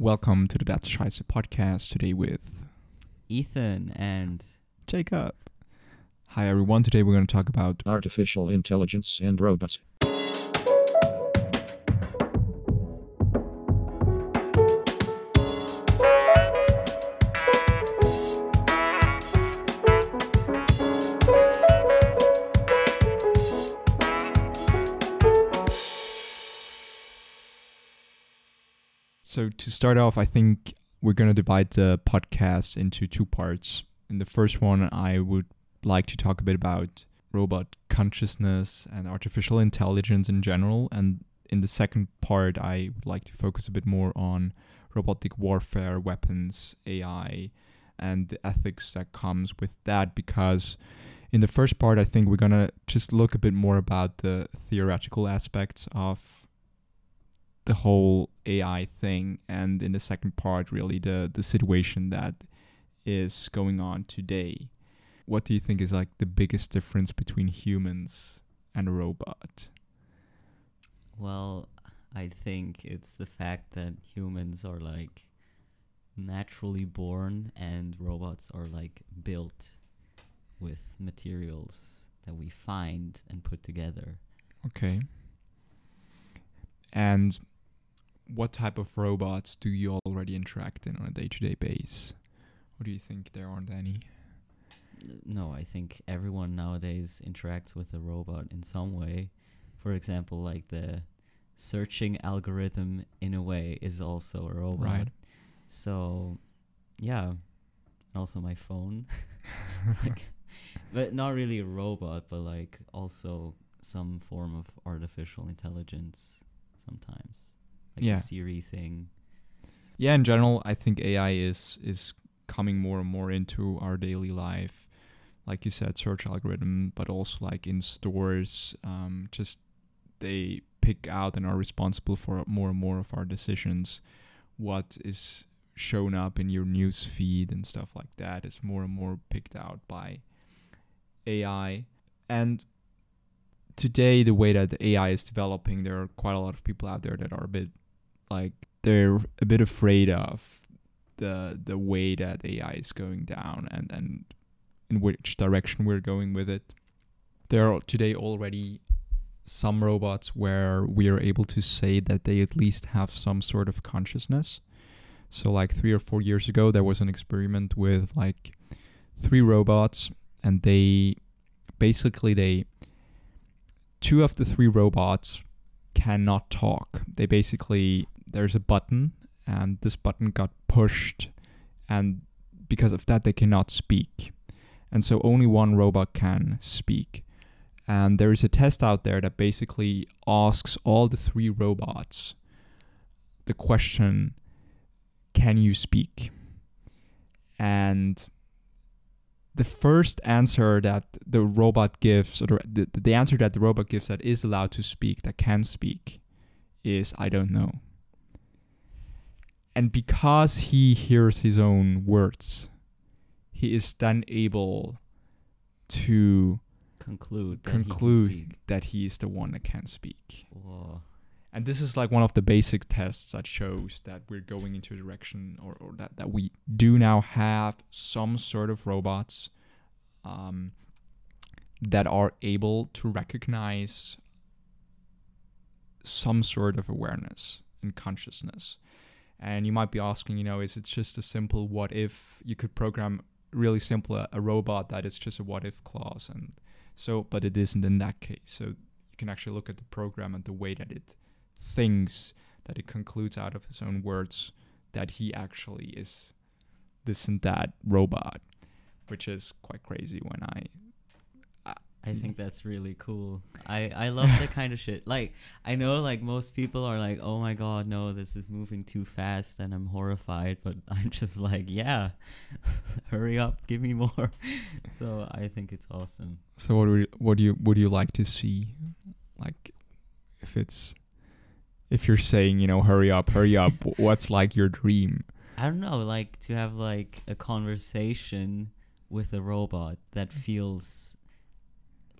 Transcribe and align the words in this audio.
Welcome 0.00 0.46
to 0.46 0.58
the 0.58 0.64
That's 0.64 0.88
Scheiße 0.88 1.24
podcast 1.24 1.90
today 1.90 2.12
with 2.12 2.68
Ethan 3.28 3.92
and 3.96 4.46
Jacob. 4.86 5.34
Hi 6.28 6.46
everyone, 6.46 6.84
today 6.84 7.02
we're 7.02 7.14
going 7.14 7.26
to 7.26 7.34
talk 7.34 7.48
about 7.48 7.82
Artificial 7.84 8.48
intelligence 8.48 9.18
and 9.20 9.40
robots. 9.40 9.80
To 29.68 29.74
start 29.74 29.98
off, 29.98 30.16
I 30.16 30.24
think 30.24 30.72
we're 31.02 31.12
going 31.12 31.28
to 31.28 31.34
divide 31.34 31.72
the 31.72 32.00
podcast 32.06 32.74
into 32.74 33.06
two 33.06 33.26
parts. 33.26 33.84
In 34.08 34.18
the 34.18 34.24
first 34.24 34.62
one, 34.62 34.88
I 34.90 35.18
would 35.18 35.44
like 35.84 36.06
to 36.06 36.16
talk 36.16 36.40
a 36.40 36.44
bit 36.44 36.54
about 36.54 37.04
robot 37.34 37.76
consciousness 37.90 38.88
and 38.90 39.06
artificial 39.06 39.58
intelligence 39.58 40.30
in 40.30 40.40
general. 40.40 40.88
And 40.90 41.22
in 41.50 41.60
the 41.60 41.68
second 41.68 42.08
part, 42.22 42.56
I 42.56 42.88
would 42.94 43.04
like 43.04 43.24
to 43.24 43.34
focus 43.34 43.68
a 43.68 43.70
bit 43.70 43.84
more 43.84 44.10
on 44.16 44.54
robotic 44.94 45.36
warfare, 45.36 46.00
weapons, 46.00 46.74
AI, 46.86 47.50
and 47.98 48.30
the 48.30 48.46
ethics 48.46 48.90
that 48.92 49.12
comes 49.12 49.52
with 49.60 49.76
that. 49.84 50.14
Because 50.14 50.78
in 51.30 51.42
the 51.42 51.46
first 51.46 51.78
part, 51.78 51.98
I 51.98 52.04
think 52.04 52.26
we're 52.26 52.36
going 52.36 52.52
to 52.52 52.70
just 52.86 53.12
look 53.12 53.34
a 53.34 53.38
bit 53.38 53.52
more 53.52 53.76
about 53.76 54.18
the 54.18 54.48
theoretical 54.56 55.28
aspects 55.28 55.86
of 55.92 56.46
the 57.68 57.74
whole 57.74 58.30
AI 58.46 58.86
thing, 58.86 59.38
and 59.48 59.82
in 59.82 59.92
the 59.92 60.00
second 60.00 60.36
part, 60.36 60.72
really 60.72 60.98
the 60.98 61.30
the 61.32 61.42
situation 61.42 62.10
that 62.10 62.34
is 63.04 63.48
going 63.50 63.80
on 63.80 64.04
today. 64.04 64.70
What 65.26 65.44
do 65.44 65.52
you 65.54 65.60
think 65.60 65.80
is 65.80 65.92
like 65.92 66.08
the 66.18 66.26
biggest 66.26 66.72
difference 66.72 67.12
between 67.12 67.48
humans 67.48 68.42
and 68.74 68.88
a 68.88 68.90
robot? 68.90 69.70
well, 71.18 71.68
I 72.14 72.28
think 72.28 72.84
it's 72.84 73.16
the 73.16 73.26
fact 73.26 73.72
that 73.72 73.94
humans 74.14 74.64
are 74.64 74.78
like 74.78 75.26
naturally 76.16 76.84
born 76.84 77.52
and 77.56 77.96
robots 77.98 78.50
are 78.54 78.66
like 78.66 79.02
built 79.22 79.72
with 80.60 80.82
materials 80.98 82.06
that 82.24 82.34
we 82.34 82.48
find 82.48 83.22
and 83.28 83.44
put 83.44 83.62
together. 83.62 84.18
Okay. 84.66 85.00
And 86.92 87.38
what 88.34 88.52
type 88.52 88.78
of 88.78 88.96
robots 88.96 89.56
do 89.56 89.70
you 89.70 89.98
already 90.06 90.36
interact 90.36 90.86
in 90.86 90.96
on 90.96 91.06
a 91.06 91.10
day-to-day 91.10 91.56
base? 91.58 92.14
Or 92.78 92.84
do 92.84 92.90
you 92.90 92.98
think 92.98 93.32
there 93.32 93.48
aren't 93.48 93.70
any? 93.70 94.00
No, 95.24 95.52
I 95.52 95.62
think 95.62 96.02
everyone 96.06 96.54
nowadays 96.54 97.22
interacts 97.26 97.74
with 97.74 97.94
a 97.94 97.98
robot 97.98 98.46
in 98.50 98.62
some 98.62 98.92
way. 98.94 99.30
For 99.80 99.92
example, 99.92 100.42
like 100.42 100.68
the 100.68 101.02
searching 101.56 102.18
algorithm 102.22 103.04
in 103.20 103.34
a 103.34 103.42
way 103.42 103.78
is 103.80 104.00
also 104.00 104.48
a 104.48 104.54
robot. 104.54 104.84
Right. 104.84 105.08
So, 105.66 106.38
yeah. 106.98 107.32
Also 108.14 108.40
my 108.40 108.54
phone. 108.54 109.06
like, 110.04 110.26
but 110.92 111.14
not 111.14 111.34
really 111.34 111.60
a 111.60 111.64
robot, 111.64 112.24
but 112.28 112.40
like 112.40 112.78
also 112.92 113.54
some 113.80 114.18
form 114.18 114.56
of 114.56 114.66
artificial 114.84 115.48
intelligence 115.48 116.44
sometimes. 116.76 117.52
Like 117.98 118.06
Yeah. 118.06 118.14
Siri 118.16 118.60
thing. 118.60 119.08
yeah 119.98 120.14
in 120.14 120.22
general 120.24 120.62
i 120.64 120.74
think 120.74 121.00
ai 121.00 121.30
is 121.50 121.78
is 121.82 122.14
coming 122.46 122.78
more 122.78 122.98
and 123.00 123.10
more 123.10 123.30
into 123.38 123.78
our 123.84 123.96
daily 123.96 124.30
life 124.30 124.88
like 125.46 125.64
you 125.64 125.70
said 125.72 125.98
search 125.98 126.24
algorithm 126.26 126.92
but 126.94 127.08
also 127.10 127.44
like 127.50 127.66
in 127.66 127.80
stores 127.80 128.76
um, 128.84 129.28
just 129.32 129.58
they 130.20 130.60
pick 130.80 131.08
out 131.08 131.36
and 131.36 131.44
are 131.44 131.56
responsible 131.56 132.16
for 132.16 132.44
more 132.46 132.68
and 132.70 132.78
more 132.78 132.98
of 133.00 133.10
our 133.16 133.24
decisions 133.24 134.00
what 134.56 134.96
is 135.04 135.46
shown 135.74 136.14
up 136.14 136.38
in 136.40 136.48
your 136.48 136.64
news 136.64 137.04
feed 137.04 137.50
and 137.52 137.66
stuff 137.66 137.90
like 137.96 138.14
that 138.16 138.44
is 138.44 138.62
more 138.62 138.82
and 138.84 138.94
more 138.94 139.18
picked 139.30 139.56
out 139.56 139.80
by 139.88 140.20
ai 141.26 141.84
and 142.28 142.64
today 143.76 144.22
the 144.22 144.34
way 144.34 144.52
that 144.52 144.80
ai 144.80 145.08
is 145.10 145.22
developing 145.22 145.82
there 145.84 146.00
are 146.02 146.08
quite 146.16 146.34
a 146.34 146.38
lot 146.38 146.54
of 146.54 146.62
people 146.64 146.88
out 146.88 147.02
there 147.02 147.16
that 147.16 147.32
are 147.32 147.44
a 147.44 147.48
bit 147.58 147.68
like 148.30 148.52
they're 148.82 149.18
a 149.40 149.46
bit 149.46 149.60
afraid 149.60 150.10
of 150.10 150.62
the 151.16 151.58
the 151.62 151.78
way 151.78 152.14
that 152.14 152.44
AI 152.44 152.72
is 152.72 152.92
going 152.92 153.24
down 153.24 153.68
and 153.70 153.90
and 153.92 154.24
in 154.90 155.00
which 155.00 155.36
direction 155.36 155.84
we're 155.84 156.00
going 156.00 156.32
with 156.32 156.48
it. 156.48 156.74
There 157.48 157.72
are 157.72 157.80
today 157.80 158.14
already 158.14 158.80
some 159.42 159.82
robots 159.82 160.36
where 160.36 160.84
we 160.86 161.08
are 161.08 161.20
able 161.20 161.44
to 161.44 161.62
say 161.62 162.00
that 162.00 162.24
they 162.24 162.40
at 162.40 162.56
least 162.56 162.86
have 162.86 163.10
some 163.10 163.40
sort 163.40 163.68
of 163.68 163.82
consciousness. 163.82 164.60
So 165.30 165.50
like 165.50 165.74
3 165.74 165.92
or 165.92 165.98
4 165.98 166.22
years 166.22 166.48
ago 166.48 166.70
there 166.70 166.84
was 166.84 167.00
an 167.00 167.08
experiment 167.08 167.76
with 167.76 168.16
like 168.16 168.52
three 169.20 169.40
robots 169.40 170.10
and 170.42 170.62
they 170.62 171.16
basically 171.78 172.34
they 172.34 172.64
two 174.00 174.22
of 174.22 174.36
the 174.36 174.44
three 174.44 174.68
robots 174.68 175.44
cannot 175.94 176.48
talk. 176.50 177.02
They 177.12 177.26
basically 177.26 178.06
there's 178.32 178.54
a 178.54 178.60
button 178.60 179.12
and 179.46 179.78
this 179.80 179.96
button 179.96 180.30
got 180.30 180.50
pushed 180.68 181.30
and 181.88 182.20
because 182.68 182.92
of 182.92 183.06
that 183.06 183.24
they 183.24 183.32
cannot 183.32 183.70
speak. 183.70 184.32
And 184.92 185.04
so 185.04 185.20
only 185.22 185.46
one 185.46 185.74
robot 185.74 186.12
can 186.12 186.58
speak. 186.60 187.24
And 187.86 188.18
there 188.18 188.32
is 188.32 188.44
a 188.44 188.48
test 188.48 188.82
out 188.82 189.04
there 189.04 189.20
that 189.20 189.36
basically 189.36 190.08
asks 190.26 190.76
all 190.84 191.08
the 191.08 191.16
three 191.16 191.48
robots 191.48 192.34
the 193.48 193.54
question 193.54 194.34
can 195.34 195.56
you 195.56 195.74
speak? 195.74 196.30
And 197.58 198.28
the 199.54 199.64
first 199.64 200.20
answer 200.24 200.80
that 200.80 201.04
the 201.26 201.40
robot 201.40 202.00
gives, 202.00 202.40
or 202.42 202.60
the, 202.64 202.86
the, 202.92 203.14
answer 203.14 203.36
that 203.38 203.52
the 203.52 203.60
robot 203.60 203.88
gives 203.88 204.08
that 204.08 204.20
is 204.20 204.44
allowed 204.44 204.70
to 204.72 204.82
speak, 204.82 205.22
that 205.22 205.36
can 205.36 205.64
speak, 205.64 206.20
is 206.84 207.14
I 207.18 207.28
don't 207.28 207.50
know. 207.50 207.72
And 209.78 209.92
because 209.92 210.56
he 210.56 210.92
hears 210.92 211.42
his 211.42 211.56
own 211.56 212.04
words, 212.04 212.68
he 213.52 213.76
is 213.76 213.92
then 213.92 214.24
able 214.26 215.00
to 215.86 216.58
Conclude. 216.98 217.62
that 217.62 217.70
he 217.70 217.76
conclude 217.76 218.32
speak. 218.32 218.66
that 218.66 218.84
he 218.84 219.06
is 219.06 219.18
the 219.18 219.28
one 219.28 219.52
that 219.52 219.62
can 219.62 219.86
speak. 219.86 220.48
Whoa. 220.50 221.02
And 221.52 221.64
this 221.64 221.80
is 221.80 221.96
like 221.96 222.10
one 222.10 222.24
of 222.24 222.34
the 222.34 222.42
basic 222.42 222.88
tests 222.88 223.30
that 223.30 223.46
shows 223.46 224.02
that 224.04 224.22
we're 224.28 224.40
going 224.40 224.74
into 224.74 224.94
a 224.94 224.96
direction 224.96 225.56
or, 225.62 225.76
or 225.78 225.92
that, 225.92 226.16
that 226.16 226.32
we 226.32 226.50
do 226.74 226.98
now 226.98 227.20
have 227.20 227.76
some 227.88 228.36
sort 228.36 228.70
of 228.70 228.84
robots 228.84 229.48
um, 230.24 230.72
that 231.80 232.08
are 232.08 232.32
able 232.42 232.86
to 232.94 233.06
recognize 233.08 234.16
some 236.02 236.42
sort 236.42 236.80
of 236.80 236.88
awareness 236.88 237.62
and 237.80 237.94
consciousness. 237.94 238.78
And 239.40 239.66
you 239.66 239.72
might 239.72 239.90
be 239.90 240.00
asking, 240.00 240.38
you 240.38 240.44
know, 240.44 240.60
is 240.60 240.76
it 240.76 240.84
just 240.84 241.16
a 241.16 241.22
simple 241.22 241.68
what 241.68 241.92
if 241.92 242.42
you 242.44 242.56
could 242.56 242.74
program 242.74 243.22
really 243.52 243.78
simple 243.78 244.16
a, 244.16 244.28
a 244.32 244.40
robot 244.40 244.88
that 244.88 245.06
is 245.06 245.18
just 245.18 245.38
a 245.38 245.44
what 245.44 245.64
if 245.64 245.82
clause 245.82 246.30
and 246.32 246.52
so 246.94 247.22
but 247.22 247.44
it 247.44 247.56
isn't 247.56 247.84
in 247.84 247.98
that 247.98 248.20
case. 248.20 248.40
So 248.44 248.64
you 248.64 249.16
can 249.16 249.28
actually 249.28 249.54
look 249.54 249.70
at 249.70 249.76
the 249.76 249.84
program 249.84 250.34
and 250.34 250.44
the 250.44 250.52
way 250.52 250.74
that 250.74 250.90
it 250.90 251.14
thinks 251.56 252.34
that 252.64 252.78
it 252.78 252.86
concludes 252.86 253.38
out 253.38 253.54
of 253.54 253.66
his 253.66 253.80
own 253.80 254.02
words 254.02 254.52
that 254.92 255.12
he 255.12 255.32
actually 255.32 255.86
is 255.96 256.34
this 257.04 257.26
and 257.28 257.40
that 257.42 257.72
robot, 257.86 258.40
which 259.08 259.28
is 259.28 259.54
quite 259.62 259.82
crazy 259.82 260.18
when 260.22 260.42
I 260.42 260.66
I 262.04 262.10
mm. 262.10 262.20
think 262.20 262.36
that's 262.36 262.64
really 262.64 262.94
cool. 262.98 263.42
I 263.66 263.90
I 263.94 264.08
love 264.10 264.28
that 264.38 264.52
kind 264.52 264.72
of 264.72 264.78
shit. 264.78 265.06
Like 265.06 265.32
I 265.64 265.74
know 265.74 266.00
like 266.00 266.22
most 266.22 266.54
people 266.54 266.84
are 266.84 266.98
like, 266.98 267.18
"Oh 267.20 267.40
my 267.40 267.54
god, 267.54 267.86
no, 267.86 268.12
this 268.12 268.36
is 268.36 268.48
moving 268.48 268.84
too 268.84 269.04
fast," 269.04 269.60
and 269.60 269.74
I'm 269.74 269.86
horrified. 269.86 270.58
But 270.62 270.76
I'm 270.88 271.10
just 271.10 271.38
like, 271.38 271.64
"Yeah, 271.68 272.10
hurry 273.10 273.38
up, 273.38 273.66
give 273.66 273.80
me 273.80 273.94
more." 273.94 274.30
so 274.98 275.28
I 275.30 275.48
think 275.48 275.72
it's 275.72 275.86
awesome. 275.90 276.38
So 276.56 276.76
what 276.76 276.88
would 276.88 277.08
what 277.18 277.36
do 277.38 277.44
you 277.44 277.56
would 277.62 277.76
you 277.76 277.88
like 277.88 278.12
to 278.12 278.24
see, 278.24 278.66
like, 279.36 279.74
if 280.40 280.56
it's, 280.56 280.94
if 281.90 282.06
you're 282.08 282.16
saying 282.16 282.60
you 282.60 282.68
know 282.68 282.82
hurry 282.82 283.10
up 283.10 283.30
hurry 283.30 283.56
up, 283.56 283.72
what's 283.98 284.30
like 284.30 284.54
your 284.54 284.68
dream? 284.68 285.24
I 285.58 285.64
don't 285.64 285.80
know, 285.80 285.98
like 285.98 286.38
to 286.42 286.54
have 286.54 286.76
like 286.76 287.24
a 287.26 287.34
conversation 287.34 288.70
with 289.10 289.32
a 289.32 289.40
robot 289.40 289.96
that 290.12 290.32
feels 290.32 291.16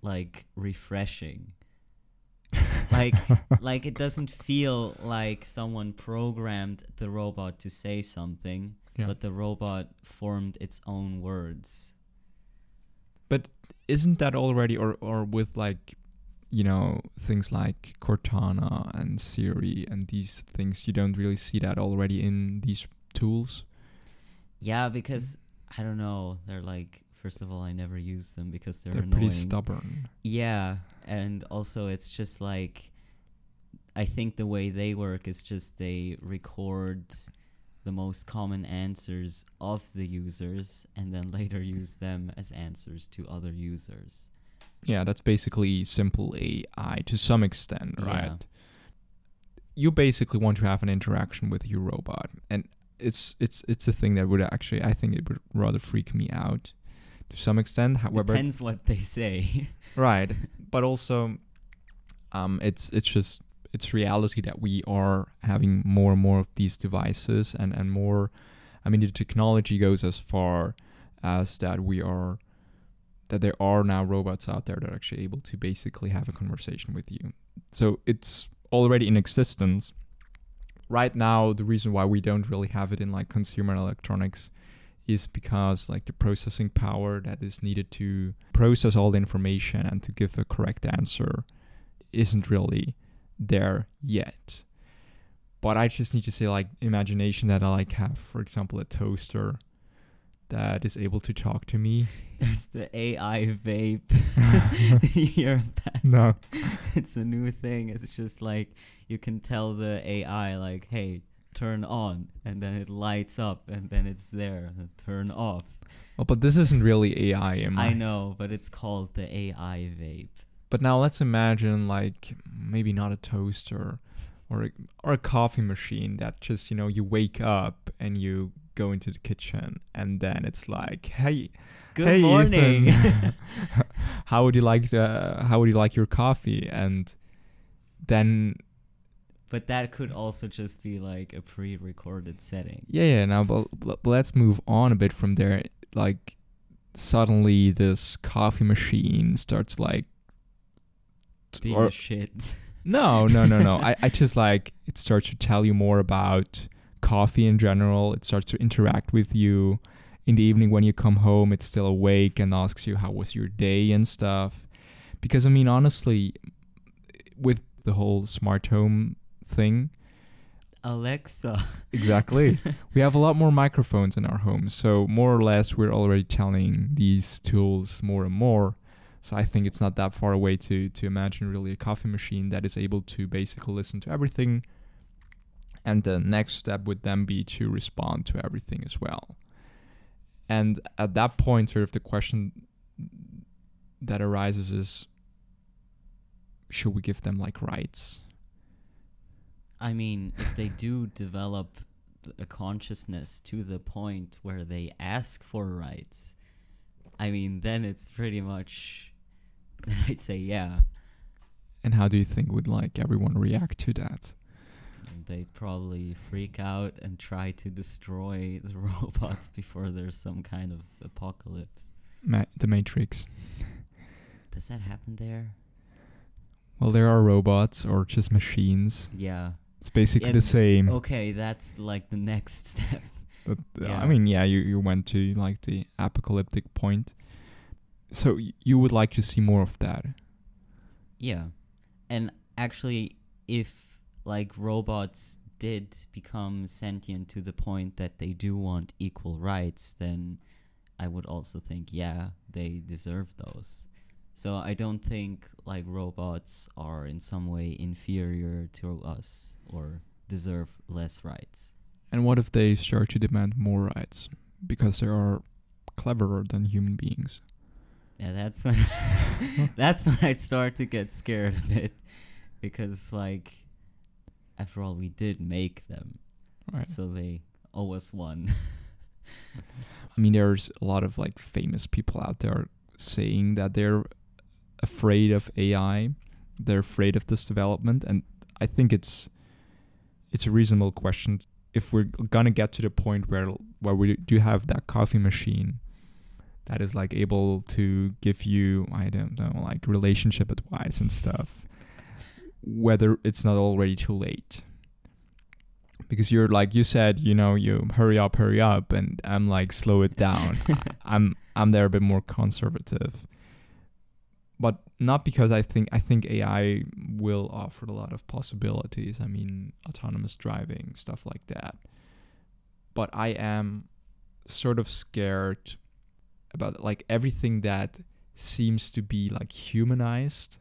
like 0.01 0.45
refreshing. 0.55 1.53
like 2.91 3.13
like 3.61 3.85
it 3.85 3.93
doesn't 3.93 4.31
feel 4.31 4.95
like 5.03 5.45
someone 5.45 5.93
programmed 5.93 6.83
the 6.97 7.07
robot 7.09 7.59
to 7.59 7.69
say 7.69 8.01
something 8.01 8.73
Yeah. 8.97 9.05
but 9.05 9.19
the 9.19 9.31
robot 9.31 9.89
formed 10.03 10.57
its 10.59 10.81
own 10.87 11.21
words 11.21 11.93
But 13.29 13.47
Isn't 13.87 14.17
that 14.17 14.33
already 14.33 14.75
or 14.77 14.97
or 14.99 15.23
with 15.23 15.55
like 15.55 15.93
you 16.49 16.63
know 16.63 17.01
things 17.19 17.51
like 17.51 17.93
Cortana 18.01 18.89
and 18.99 19.21
Siri 19.21 19.85
and 19.91 20.07
these 20.07 20.41
things 20.41 20.87
you 20.87 20.93
don't 20.93 21.17
really 21.17 21.37
see 21.37 21.59
that 21.59 21.77
already 21.77 22.23
in 22.25 22.61
these 22.65 22.87
tools? 23.13 23.63
yeah 24.59 24.89
because 24.89 25.37
i 25.77 25.83
don't 25.83 25.97
know 25.97 26.37
they're 26.47 26.65
like 26.65 27.05
first 27.21 27.41
of 27.41 27.51
all 27.51 27.61
i 27.61 27.71
never 27.73 27.97
use 27.97 28.31
them 28.35 28.49
because 28.49 28.77
they're, 28.81 28.93
They're, 28.93 29.03
annoying 29.03 29.11
pretty 29.23 29.29
stubborn. 29.31 30.07
yeah 30.23 30.77
and 31.07 31.43
also 31.51 31.87
it's 31.87 32.09
just 32.09 32.39
like 32.41 32.91
i 33.95 34.05
think 34.05 34.35
the 34.37 34.45
way 34.47 34.69
they 34.69 34.93
work 34.93 35.27
is 35.27 35.41
just 35.41 35.77
they 35.77 36.17
record 36.21 37.03
the 37.83 37.91
most 37.91 38.25
common 38.27 38.65
answers 38.65 39.45
of 39.59 39.81
the 39.93 40.05
users 40.05 40.85
and 40.95 41.13
then 41.13 41.31
later 41.31 41.61
use 41.61 41.95
them 41.95 42.31
as 42.37 42.51
answers 42.51 43.07
to 43.07 43.25
other 43.27 43.51
users 43.51 44.29
Yeah, 44.85 45.03
that's 45.03 45.21
basically 45.21 45.83
simple 45.83 46.33
AI 46.39 47.01
to 47.05 47.17
some 47.17 47.43
extent, 47.43 47.95
right? 47.99 48.07
Yeah. 48.07 48.29
right? 48.29 48.45
You 49.75 49.91
basically 49.91 50.39
want 50.39 50.57
to 50.59 50.65
have 50.65 50.83
an 50.83 50.89
interaction 50.89 51.49
with 51.49 51.63
your 51.71 51.81
robot, 51.81 52.29
and 52.49 52.63
it's 52.97 53.35
it's 53.39 53.63
it's 53.67 53.87
a 53.87 53.93
thing 53.93 54.15
that 54.15 54.27
would 54.29 54.41
actually 54.41 54.81
I 54.91 54.93
think 54.93 55.11
it 55.17 55.27
would 55.29 55.39
rather 55.53 55.79
freak 55.79 56.13
me 56.13 56.27
out 56.31 56.73
to 57.29 57.37
some 57.37 57.59
extent. 57.59 57.97
However, 57.97 58.33
depends 58.33 58.61
what 58.61 58.85
they 58.85 58.97
say 58.97 59.69
right, 59.95 60.31
but 60.71 60.83
also, 60.83 61.37
um, 62.31 62.59
it's 62.61 62.89
it's 62.91 63.07
just 63.07 63.43
it's 63.73 63.93
reality 63.93 64.41
that 64.41 64.61
we 64.61 64.81
are 64.87 65.27
having 65.43 65.83
more 65.85 66.13
and 66.13 66.21
more 66.21 66.39
of 66.39 66.49
these 66.55 66.77
devices, 66.77 67.55
and 67.57 67.73
and 67.73 67.91
more. 67.91 68.31
I 68.85 68.89
mean, 68.89 69.01
the 69.01 69.11
technology 69.11 69.77
goes 69.77 70.03
as 70.03 70.19
far 70.19 70.75
as 71.21 71.57
that 71.57 71.81
we 71.81 72.01
are 72.01 72.39
that 73.29 73.41
there 73.41 73.53
are 73.59 73.83
now 73.83 74.03
robots 74.03 74.49
out 74.49 74.65
there 74.65 74.77
that 74.81 74.89
are 74.89 74.95
actually 74.95 75.23
able 75.23 75.39
to 75.39 75.57
basically 75.57 76.09
have 76.09 76.27
a 76.27 76.31
conversation 76.31 76.93
with 76.93 77.11
you. 77.11 77.33
So 77.71 77.99
it's 78.05 78.49
already 78.71 79.07
in 79.07 79.15
existence. 79.15 79.93
Right 80.89 81.15
now, 81.15 81.53
the 81.53 81.63
reason 81.63 81.93
why 81.93 82.05
we 82.05 82.19
don't 82.19 82.49
really 82.49 82.69
have 82.69 82.91
it 82.91 82.99
in 82.99 83.11
like 83.11 83.29
consumer 83.29 83.75
electronics 83.75 84.49
is 85.09 85.25
because 85.27 85.89
like 85.89 86.05
the 86.05 86.13
processing 86.13 86.69
power 86.69 87.19
that 87.21 87.41
is 87.41 87.63
needed 87.63 87.89
to 87.91 88.33
process 88.53 88.95
all 88.95 89.11
the 89.11 89.17
information 89.17 89.81
and 89.85 90.03
to 90.03 90.11
give 90.11 90.37
a 90.37 90.45
correct 90.45 90.85
answer 90.85 91.43
isn't 92.13 92.49
really 92.49 92.95
there 93.39 93.87
yet. 94.01 94.63
But 95.61 95.77
I 95.77 95.87
just 95.87 96.13
need 96.13 96.23
to 96.25 96.31
say 96.31 96.47
like 96.47 96.67
imagination 96.81 97.49
that 97.49 97.63
I 97.63 97.69
like 97.69 97.91
have, 97.93 98.17
for 98.17 98.39
example, 98.39 98.79
a 98.79 98.85
toaster 98.85 99.55
that 100.49 100.85
is 100.85 100.95
able 100.97 101.19
to 101.21 101.33
talk 101.33 101.65
to 101.67 101.77
me. 101.77 102.05
there's 102.39 102.67
the 102.67 102.89
ai 102.97 103.57
vape 103.63 104.11
you 105.15 105.25
hear 105.25 105.61
that 105.83 106.03
No. 106.05 106.35
it's 106.95 107.15
a 107.17 107.25
new 107.25 107.51
thing 107.51 107.89
it's 107.89 108.15
just 108.15 108.41
like 108.41 108.69
you 109.07 109.17
can 109.17 109.41
tell 109.41 109.73
the 109.73 110.01
ai 110.09 110.55
like 110.55 110.87
hey 110.89 111.21
turn 111.53 111.83
on 111.83 112.27
and 112.45 112.61
then 112.61 112.73
it 112.75 112.89
lights 112.89 113.39
up 113.39 113.69
and 113.69 113.89
then 113.89 114.05
it's 114.05 114.29
there 114.29 114.71
turn 114.97 115.31
off 115.31 115.63
oh 116.17 116.23
but 116.23 116.41
this 116.41 116.57
isn't 116.57 116.83
really 116.83 117.31
AI 117.31 117.55
in 117.55 117.73
my 117.73 117.87
I 117.87 117.93
know, 117.93 118.35
but 118.37 118.51
it's 118.51 118.69
called 118.69 119.13
the 119.15 119.33
AI 119.35 119.89
vape. 119.99 120.45
But 120.69 120.81
now 120.81 120.99
let's 120.99 121.21
imagine 121.21 121.87
like 121.87 122.35
maybe 122.55 122.93
not 122.93 123.11
a 123.11 123.15
toaster 123.15 123.99
or 124.49 124.63
a, 124.65 124.69
or 125.03 125.13
a 125.13 125.17
coffee 125.17 125.61
machine 125.61 126.17
that 126.17 126.39
just, 126.41 126.69
you 126.69 126.77
know, 126.77 126.87
you 126.87 127.03
wake 127.03 127.41
up 127.41 127.89
and 127.99 128.17
you 128.17 128.51
go 128.75 128.91
into 128.91 129.11
the 129.11 129.19
kitchen 129.19 129.79
and 129.95 130.19
then 130.19 130.43
it's 130.45 130.67
like, 130.69 131.07
"Hey, 131.07 131.49
Good 131.95 132.07
hey, 132.07 132.21
morning. 132.21 132.93
How 134.25 134.43
would 134.43 134.55
you 134.55 134.61
like 134.61 134.89
the 134.89 135.43
how 135.47 135.59
would 135.59 135.69
you 135.69 135.75
like 135.75 135.95
your 135.95 136.05
coffee?" 136.05 136.69
And 136.71 137.13
then 138.05 138.55
but 139.49 139.67
that 139.67 139.91
could 139.91 140.11
also 140.11 140.47
just 140.47 140.81
be 140.83 140.99
like 140.99 141.33
a 141.33 141.41
pre-recorded 141.41 142.39
setting. 142.41 142.85
yeah, 142.89 143.03
yeah, 143.03 143.25
now 143.25 143.43
but, 143.43 143.67
but 143.79 143.99
let's 144.05 144.35
move 144.35 144.61
on 144.67 144.91
a 144.91 144.95
bit 144.95 145.11
from 145.13 145.35
there. 145.35 145.63
Like 145.95 146.35
suddenly 146.93 147.71
this 147.71 148.15
coffee 148.17 148.63
machine 148.65 149.37
starts 149.37 149.79
like 149.79 150.05
Being 151.61 151.75
or- 151.75 151.91
shit. 151.91 152.55
No, 152.85 153.27
no, 153.27 153.45
no, 153.45 153.61
no. 153.61 153.75
I, 153.75 153.95
I 154.01 154.09
just 154.09 154.35
like 154.37 154.71
it 154.87 154.97
starts 154.97 155.29
to 155.29 155.35
tell 155.35 155.65
you 155.65 155.73
more 155.73 155.99
about 155.99 156.67
coffee 157.01 157.45
in 157.45 157.57
general. 157.59 158.13
It 158.13 158.23
starts 158.23 158.45
to 158.51 158.57
interact 158.57 159.11
with 159.13 159.35
you. 159.35 159.79
In 160.25 160.35
the 160.35 160.43
evening 160.43 160.71
when 160.71 160.83
you 160.83 160.93
come 160.93 161.17
home, 161.17 161.51
it's 161.51 161.65
still 161.65 161.85
awake 161.85 162.39
and 162.39 162.53
asks 162.53 162.87
you 162.87 162.95
how 162.95 163.11
was 163.11 163.35
your 163.35 163.47
day 163.49 163.91
and 163.91 164.07
stuff. 164.07 164.65
Because 165.19 165.45
I 165.45 165.49
mean 165.49 165.67
honestly, 165.67 166.33
with 167.37 167.61
the 167.83 167.93
whole 167.93 168.25
smart 168.25 168.67
home 168.67 169.17
thing, 169.49 169.89
Alexa. 170.83 171.63
exactly. 171.91 172.59
we 172.93 173.01
have 173.01 173.15
a 173.15 173.19
lot 173.19 173.35
more 173.35 173.51
microphones 173.51 174.15
in 174.15 174.25
our 174.25 174.39
homes. 174.39 174.73
So 174.73 175.07
more 175.07 175.35
or 175.35 175.41
less 175.41 175.75
we're 175.75 175.93
already 175.93 176.23
telling 176.23 176.89
these 176.93 177.39
tools 177.39 178.01
more 178.01 178.25
and 178.25 178.33
more. 178.33 178.75
So 179.21 179.35
I 179.35 179.43
think 179.43 179.67
it's 179.67 179.81
not 179.81 179.95
that 179.97 180.13
far 180.13 180.31
away 180.31 180.55
to 180.57 180.89
to 180.89 181.05
imagine 181.05 181.51
really 181.51 181.73
a 181.73 181.75
coffee 181.75 182.07
machine 182.07 182.49
that 182.49 182.65
is 182.65 182.77
able 182.77 183.01
to 183.01 183.27
basically 183.27 183.73
listen 183.73 183.99
to 184.01 184.09
everything. 184.09 184.65
And 185.83 186.03
the 186.03 186.19
next 186.19 186.55
step 186.55 186.85
would 186.85 187.03
then 187.03 187.25
be 187.25 187.43
to 187.43 187.69
respond 187.69 188.25
to 188.27 188.43
everything 188.43 188.83
as 188.85 189.01
well. 189.01 189.35
And 190.47 190.79
at 190.97 191.13
that 191.13 191.37
point, 191.37 191.69
sort 191.69 191.83
of 191.83 191.91
the 191.91 191.99
question 191.99 192.51
that 194.01 194.21
arises 194.21 194.71
is 194.71 195.07
should 196.69 196.95
we 196.95 197.01
give 197.01 197.21
them 197.21 197.37
like 197.37 197.61
rights? 197.61 198.21
I 199.81 199.93
mean, 199.93 200.33
if 200.37 200.55
they 200.55 200.67
do 200.69 201.07
develop 201.07 201.77
a 202.37 202.45
consciousness 202.45 203.39
to 203.41 203.63
the 203.63 203.79
point 203.79 204.39
where 204.41 204.63
they 204.63 204.91
ask 204.99 205.43
for 205.43 205.65
rights, 205.65 206.35
I 207.19 207.31
mean, 207.31 207.61
then 207.61 207.85
it's 207.85 208.05
pretty 208.05 208.41
much. 208.41 209.13
Then 209.87 209.95
I'd 210.09 210.19
say 210.19 210.35
yeah. 210.35 210.79
And 211.85 211.93
how 211.93 212.09
do 212.09 212.17
you 212.17 212.25
think 212.25 212.51
would 212.51 212.67
like 212.67 212.99
everyone 212.99 213.37
react 213.37 213.77
to 213.79 213.93
that? 213.93 214.33
They'd 215.25 215.53
probably 215.53 216.13
freak 216.13 216.59
out 216.59 216.95
and 217.01 217.17
try 217.17 217.51
to 217.51 217.69
destroy 217.69 218.59
the 218.63 218.77
robots 218.77 219.47
before 219.47 219.89
there's 219.89 220.17
some 220.17 220.43
kind 220.43 220.73
of 220.73 220.81
apocalypse. 221.01 221.93
Ma- 222.21 222.43
the 222.57 222.67
Matrix. 222.67 223.25
Does 224.51 224.67
that 224.67 224.81
happen 224.81 225.15
there? 225.15 225.51
Well, 226.79 226.91
there 226.91 227.07
are 227.07 227.21
robots 227.21 227.85
or 227.85 228.03
just 228.03 228.31
machines. 228.33 229.09
Yeah. 229.13 229.51
It's 229.79 229.89
basically 229.89 230.29
Yeah, 230.29 230.33
the 230.33 230.41
same. 230.41 230.89
Okay, 230.89 231.31
that's 231.31 231.77
like 231.79 232.09
the 232.09 232.17
next 232.17 232.67
step. 232.77 233.01
But 233.45 233.59
uh, 233.81 233.87
yeah. 233.87 233.99
I 234.01 234.05
mean, 234.05 234.27
yeah, 234.27 234.43
you, 234.43 234.59
you 234.59 234.79
went 234.79 235.05
to 235.07 235.33
like 235.33 235.61
the 235.61 235.85
apocalyptic 235.97 236.73
point. 236.73 237.15
So 238.11 238.35
y- 238.35 238.53
you 238.63 238.77
would 238.77 238.91
like 238.91 239.11
to 239.11 239.21
see 239.21 239.41
more 239.41 239.61
of 239.61 239.79
that. 239.79 240.05
Yeah. 241.17 241.45
And 242.09 242.31
actually, 242.57 243.15
if 243.47 243.99
like 244.25 244.51
robots 244.57 245.39
did 245.59 245.95
become 246.11 246.67
sentient 246.67 247.29
to 247.29 247.41
the 247.41 247.53
point 247.53 247.97
that 247.97 248.19
they 248.19 248.33
do 248.33 248.57
want 248.57 248.93
equal 248.99 249.37
rights, 249.37 249.95
then 249.97 250.39
I 250.99 251.07
would 251.07 251.25
also 251.25 251.59
think, 251.59 251.89
yeah, 251.91 252.29
they 252.49 252.81
deserve 252.85 253.27
those. 253.37 253.87
So 254.39 254.55
I 254.55 254.73
don't 254.73 254.99
think 254.99 255.49
like 255.65 255.83
robots 255.85 256.69
are 256.77 257.05
in 257.05 257.19
some 257.19 257.47
way 257.47 257.75
inferior 257.77 258.69
to 258.71 259.01
us 259.03 259.57
or 259.67 260.01
deserve 260.29 260.69
less 260.87 261.25
rights. 261.25 261.73
And 262.09 262.23
what 262.23 262.39
if 262.39 262.49
they 262.49 262.75
start 262.75 263.09
to 263.09 263.19
demand 263.19 263.57
more 263.57 263.91
rights 263.97 264.29
because 264.65 265.01
they 265.01 265.07
are 265.07 265.41
cleverer 265.97 266.45
than 266.47 266.63
human 266.63 266.95
beings? 266.95 267.41
Yeah, 268.17 268.31
that's 268.31 268.63
when 268.63 268.77
that's 269.75 270.05
when 270.05 270.17
I 270.21 270.31
start 270.31 270.75
to 270.75 270.85
get 270.85 271.11
scared 271.11 271.55
of 271.55 271.75
it 271.75 271.91
because 272.61 273.11
like 273.11 273.51
after 274.57 274.81
all 274.81 274.95
we 274.95 275.09
did 275.09 275.41
make 275.41 275.85
them. 275.89 276.17
Right. 276.71 276.87
So 276.87 277.09
they 277.09 277.41
owe 277.73 277.93
us 277.93 278.13
one. 278.13 278.49
I 279.57 280.21
mean, 280.21 280.31
there's 280.31 280.71
a 280.81 280.85
lot 280.85 281.03
of 281.03 281.17
like 281.17 281.39
famous 281.39 281.87
people 281.87 282.21
out 282.21 282.39
there 282.39 282.69
saying 282.95 283.55
that 283.55 283.73
they're 283.73 284.05
afraid 284.81 285.31
of 285.31 285.49
AI. 285.57 286.09
They're 286.59 286.79
afraid 286.79 287.15
of 287.15 287.27
this 287.27 287.45
development, 287.45 288.03
and 288.05 288.23
I 288.61 288.65
think 288.65 288.91
it's 288.93 289.29
it's 290.31 290.45
a 290.45 290.51
reasonable 290.51 290.91
question. 290.91 291.39
If 291.73 291.93
we're 291.93 292.03
gonna 292.03 292.51
get 292.51 292.71
to 292.73 292.81
the 292.81 292.89
point 292.89 293.29
where 293.29 293.45
where 293.81 293.95
we 293.95 294.15
do 294.17 294.39
have 294.39 294.67
that 294.67 294.87
coffee 294.87 295.19
machine 295.19 295.79
that 296.65 296.81
is 296.81 296.93
like 296.93 297.13
able 297.13 297.61
to 297.61 298.15
give 298.21 298.43
you 298.43 298.87
I 298.93 299.09
don't 299.09 299.39
know 299.39 299.61
like 299.63 299.87
relationship 299.87 300.51
advice 300.51 300.99
and 301.01 301.11
stuff, 301.11 301.65
whether 302.61 303.17
it's 303.23 303.45
not 303.45 303.55
already 303.57 303.95
too 303.95 304.13
late. 304.13 304.63
Because 306.07 306.31
you're 306.31 306.47
like 306.47 306.73
you 306.73 306.83
said, 306.83 307.19
you 307.19 307.35
know, 307.35 307.53
you 307.55 307.87
hurry 307.93 308.17
up, 308.17 308.35
hurry 308.37 308.59
up, 308.59 308.91
and 308.91 309.21
I'm 309.23 309.45
like 309.47 309.71
slow 309.71 310.01
it 310.01 310.15
down. 310.17 310.57
I- 310.69 310.91
I'm 311.05 311.35
I'm 311.55 311.71
there 311.71 311.85
a 311.85 311.89
bit 311.89 312.01
more 312.01 312.21
conservative, 312.21 313.27
but 314.59 314.79
not 314.99 315.23
because 315.25 315.51
I 315.51 315.61
think 315.61 315.87
I 315.91 315.99
think 315.99 316.25
AI 316.25 316.83
will 317.17 317.49
offer 317.53 317.85
a 317.85 317.91
lot 317.93 318.11
of 318.13 318.27
possibilities. 318.27 319.19
I 319.21 319.27
mean, 319.27 319.73
autonomous 319.87 320.35
driving 320.35 320.91
stuff 320.95 321.25
like 321.25 321.47
that. 321.47 321.75
But 322.93 323.09
I 323.13 323.29
am 323.29 323.85
sort 324.45 324.79
of 324.79 324.89
scared 324.89 325.75
about 326.53 326.83
like 326.83 327.05
everything 327.09 327.61
that 327.61 327.99
seems 328.35 328.89
to 328.91 329.01
be 329.01 329.29
like 329.29 329.51
humanized, 329.51 330.59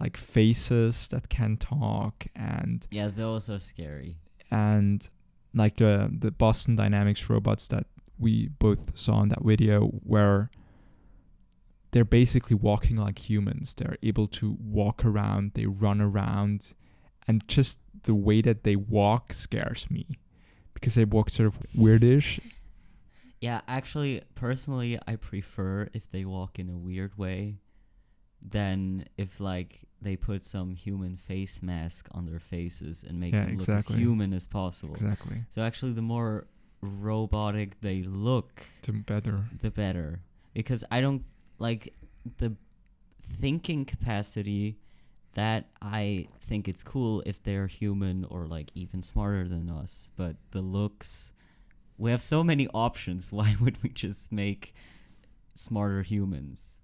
like 0.00 0.16
faces 0.16 1.08
that 1.08 1.28
can 1.28 1.56
talk 1.56 2.26
and 2.34 2.86
Yeah, 2.90 3.08
those 3.08 3.48
are 3.48 3.60
scary. 3.60 4.18
and 4.50 5.08
like 5.54 5.76
the 5.76 6.10
the 6.18 6.30
Boston 6.32 6.76
Dynamics 6.76 7.30
robots 7.30 7.68
that 7.68 7.86
we 8.18 8.48
both 8.58 8.96
saw 8.96 9.22
in 9.22 9.28
that 9.28 9.42
video 9.44 9.86
where 10.02 10.50
they're 11.94 12.04
basically 12.04 12.56
walking 12.56 12.96
like 12.96 13.30
humans. 13.30 13.72
They're 13.72 13.96
able 14.02 14.26
to 14.26 14.56
walk 14.60 15.04
around, 15.04 15.52
they 15.54 15.66
run 15.66 16.00
around, 16.00 16.74
and 17.28 17.46
just 17.48 17.78
the 18.02 18.14
way 18.16 18.40
that 18.42 18.64
they 18.64 18.74
walk 18.74 19.32
scares 19.32 19.88
me 19.90 20.18
because 20.74 20.96
they 20.96 21.04
walk 21.04 21.30
sort 21.30 21.46
of 21.46 21.58
weirdish. 21.78 22.40
Yeah, 23.40 23.60
actually, 23.68 24.22
personally, 24.34 24.98
I 25.06 25.14
prefer 25.16 25.88
if 25.92 26.10
they 26.10 26.24
walk 26.24 26.58
in 26.58 26.68
a 26.68 26.76
weird 26.76 27.16
way 27.16 27.58
than 28.42 29.04
if 29.16 29.38
like 29.40 29.84
they 30.02 30.16
put 30.16 30.42
some 30.42 30.74
human 30.74 31.16
face 31.16 31.62
mask 31.62 32.08
on 32.12 32.24
their 32.24 32.40
faces 32.40 33.04
and 33.06 33.20
make 33.20 33.32
Yeah, 33.34 33.40
them 33.44 33.50
look 33.58 33.68
exactly. 33.68 33.96
as 33.96 34.00
human 34.02 34.32
as 34.34 34.46
possible. 34.48 34.94
Exactly. 34.94 35.44
So 35.50 35.62
actually, 35.62 35.92
the 35.92 36.02
more 36.02 36.46
robotic 36.82 37.80
they 37.80 38.02
look, 38.02 38.64
To 38.82 38.92
better. 38.92 39.44
the 39.62 39.70
better. 39.70 40.20
Because 40.52 40.84
I 40.90 41.00
don't 41.00 41.24
like 41.58 41.94
the 42.38 42.56
thinking 43.20 43.84
capacity 43.84 44.76
that 45.34 45.66
I 45.82 46.28
think 46.40 46.68
it's 46.68 46.82
cool 46.82 47.22
if 47.26 47.42
they're 47.42 47.66
human 47.66 48.24
or 48.24 48.46
like 48.46 48.70
even 48.74 49.02
smarter 49.02 49.48
than 49.48 49.70
us. 49.70 50.10
But 50.16 50.36
the 50.52 50.60
looks, 50.60 51.32
we 51.98 52.10
have 52.10 52.20
so 52.20 52.44
many 52.44 52.68
options. 52.68 53.32
Why 53.32 53.56
would 53.60 53.82
we 53.82 53.90
just 53.90 54.32
make 54.32 54.74
smarter 55.54 56.02
humans? 56.02 56.80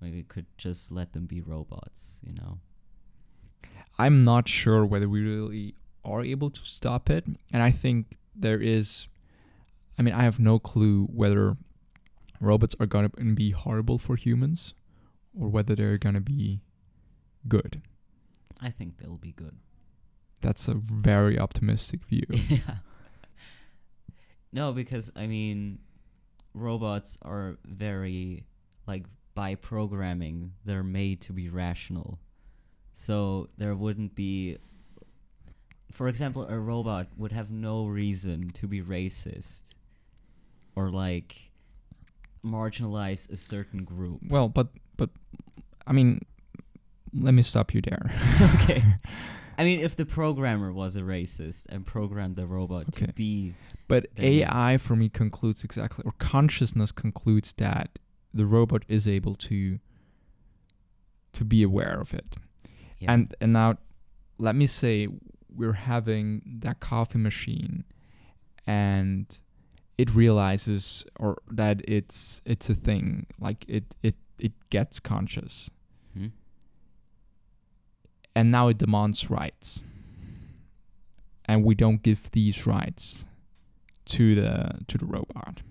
Like 0.00 0.12
we 0.12 0.22
could 0.22 0.46
just 0.58 0.92
let 0.92 1.12
them 1.12 1.26
be 1.26 1.40
robots, 1.40 2.20
you 2.26 2.34
know? 2.34 2.58
I'm 3.98 4.24
not 4.24 4.46
sure 4.46 4.84
whether 4.84 5.08
we 5.08 5.22
really 5.22 5.74
are 6.04 6.22
able 6.22 6.50
to 6.50 6.60
stop 6.64 7.08
it. 7.08 7.24
And 7.52 7.62
I 7.62 7.70
think 7.70 8.16
there 8.34 8.60
is, 8.60 9.08
I 9.98 10.02
mean, 10.02 10.14
I 10.14 10.22
have 10.22 10.38
no 10.38 10.58
clue 10.58 11.04
whether 11.06 11.56
robots 12.40 12.74
are 12.80 12.86
going 12.86 13.10
to 13.10 13.34
be 13.34 13.50
horrible 13.50 13.98
for 13.98 14.16
humans 14.16 14.74
or 15.38 15.48
whether 15.48 15.74
they're 15.74 15.98
going 15.98 16.14
to 16.14 16.20
be 16.20 16.60
good. 17.48 17.82
I 18.60 18.70
think 18.70 18.98
they'll 18.98 19.18
be 19.18 19.32
good. 19.32 19.56
That's 20.40 20.68
a 20.68 20.74
very 20.74 21.38
optimistic 21.38 22.04
view. 22.04 22.26
yeah. 22.30 22.76
No, 24.52 24.72
because 24.72 25.10
I 25.16 25.26
mean, 25.26 25.80
robots 26.54 27.18
are 27.22 27.58
very 27.64 28.46
like 28.86 29.04
by 29.34 29.54
programming 29.54 30.52
they're 30.64 30.82
made 30.82 31.20
to 31.22 31.32
be 31.32 31.48
rational. 31.48 32.18
So 32.94 33.48
there 33.58 33.74
wouldn't 33.74 34.14
be 34.14 34.58
for 35.92 36.08
example, 36.08 36.46
a 36.48 36.58
robot 36.58 37.08
would 37.16 37.32
have 37.32 37.50
no 37.50 37.86
reason 37.86 38.50
to 38.50 38.66
be 38.66 38.82
racist 38.82 39.74
or 40.74 40.90
like 40.90 41.52
marginalize 42.46 43.30
a 43.30 43.36
certain 43.36 43.84
group. 43.84 44.20
well, 44.28 44.48
but, 44.48 44.68
but, 44.96 45.10
I 45.86 45.92
mean, 45.92 46.20
let 47.12 47.34
me 47.34 47.42
stop 47.42 47.74
you 47.74 47.80
there. 47.82 48.10
okay. 48.54 48.82
I 49.58 49.64
mean, 49.64 49.80
if 49.80 49.96
the 49.96 50.04
programmer 50.04 50.70
was 50.72 50.96
a 50.96 51.00
racist 51.00 51.66
and 51.70 51.86
programmed 51.86 52.36
the 52.36 52.46
robot 52.46 52.88
Okay. 52.88 53.06
to 53.06 53.12
be 53.14 53.54
But 53.88 54.06
AI 54.18 54.76
for 54.76 54.94
me 54.96 55.08
concludes 55.08 55.64
exactly, 55.64 56.02
or 56.04 56.12
consciousness 56.18 56.92
concludes 56.92 57.54
that 57.54 57.98
the 58.34 58.44
robot 58.44 58.84
is 58.88 59.08
able 59.08 59.34
to 59.34 59.78
to 61.32 61.44
be 61.44 61.62
aware 61.62 61.98
of 62.00 62.12
it. 62.14 62.36
yeah. 62.98 63.12
And 63.12 63.34
and 63.40 63.52
now, 63.52 63.78
let 64.38 64.54
me 64.54 64.66
say 64.66 65.08
we're 65.48 65.72
having 65.72 66.42
that 66.60 66.80
coffee 66.80 67.18
machine, 67.18 67.84
and 68.66 69.38
it 69.98 70.14
realizes 70.14 71.06
or 71.18 71.38
that 71.50 71.80
it's 71.88 72.42
it's 72.44 72.68
a 72.70 72.74
thing. 72.74 73.26
Like 73.40 73.64
it 73.68 73.96
it 74.02 74.16
it 74.38 74.52
gets 74.70 75.00
conscious, 75.00 75.70
Hmm? 76.14 76.28
and 78.34 78.50
now 78.50 78.68
it 78.68 78.78
demands 78.78 79.30
rights. 79.30 79.82
And 81.48 81.64
we 81.64 81.74
don't 81.74 82.02
give 82.02 82.30
these 82.32 82.66
rights 82.66 83.26
to 84.06 84.34
the 84.34 84.80
to 84.88 84.98
the 84.98 85.06
robot. 85.06 85.62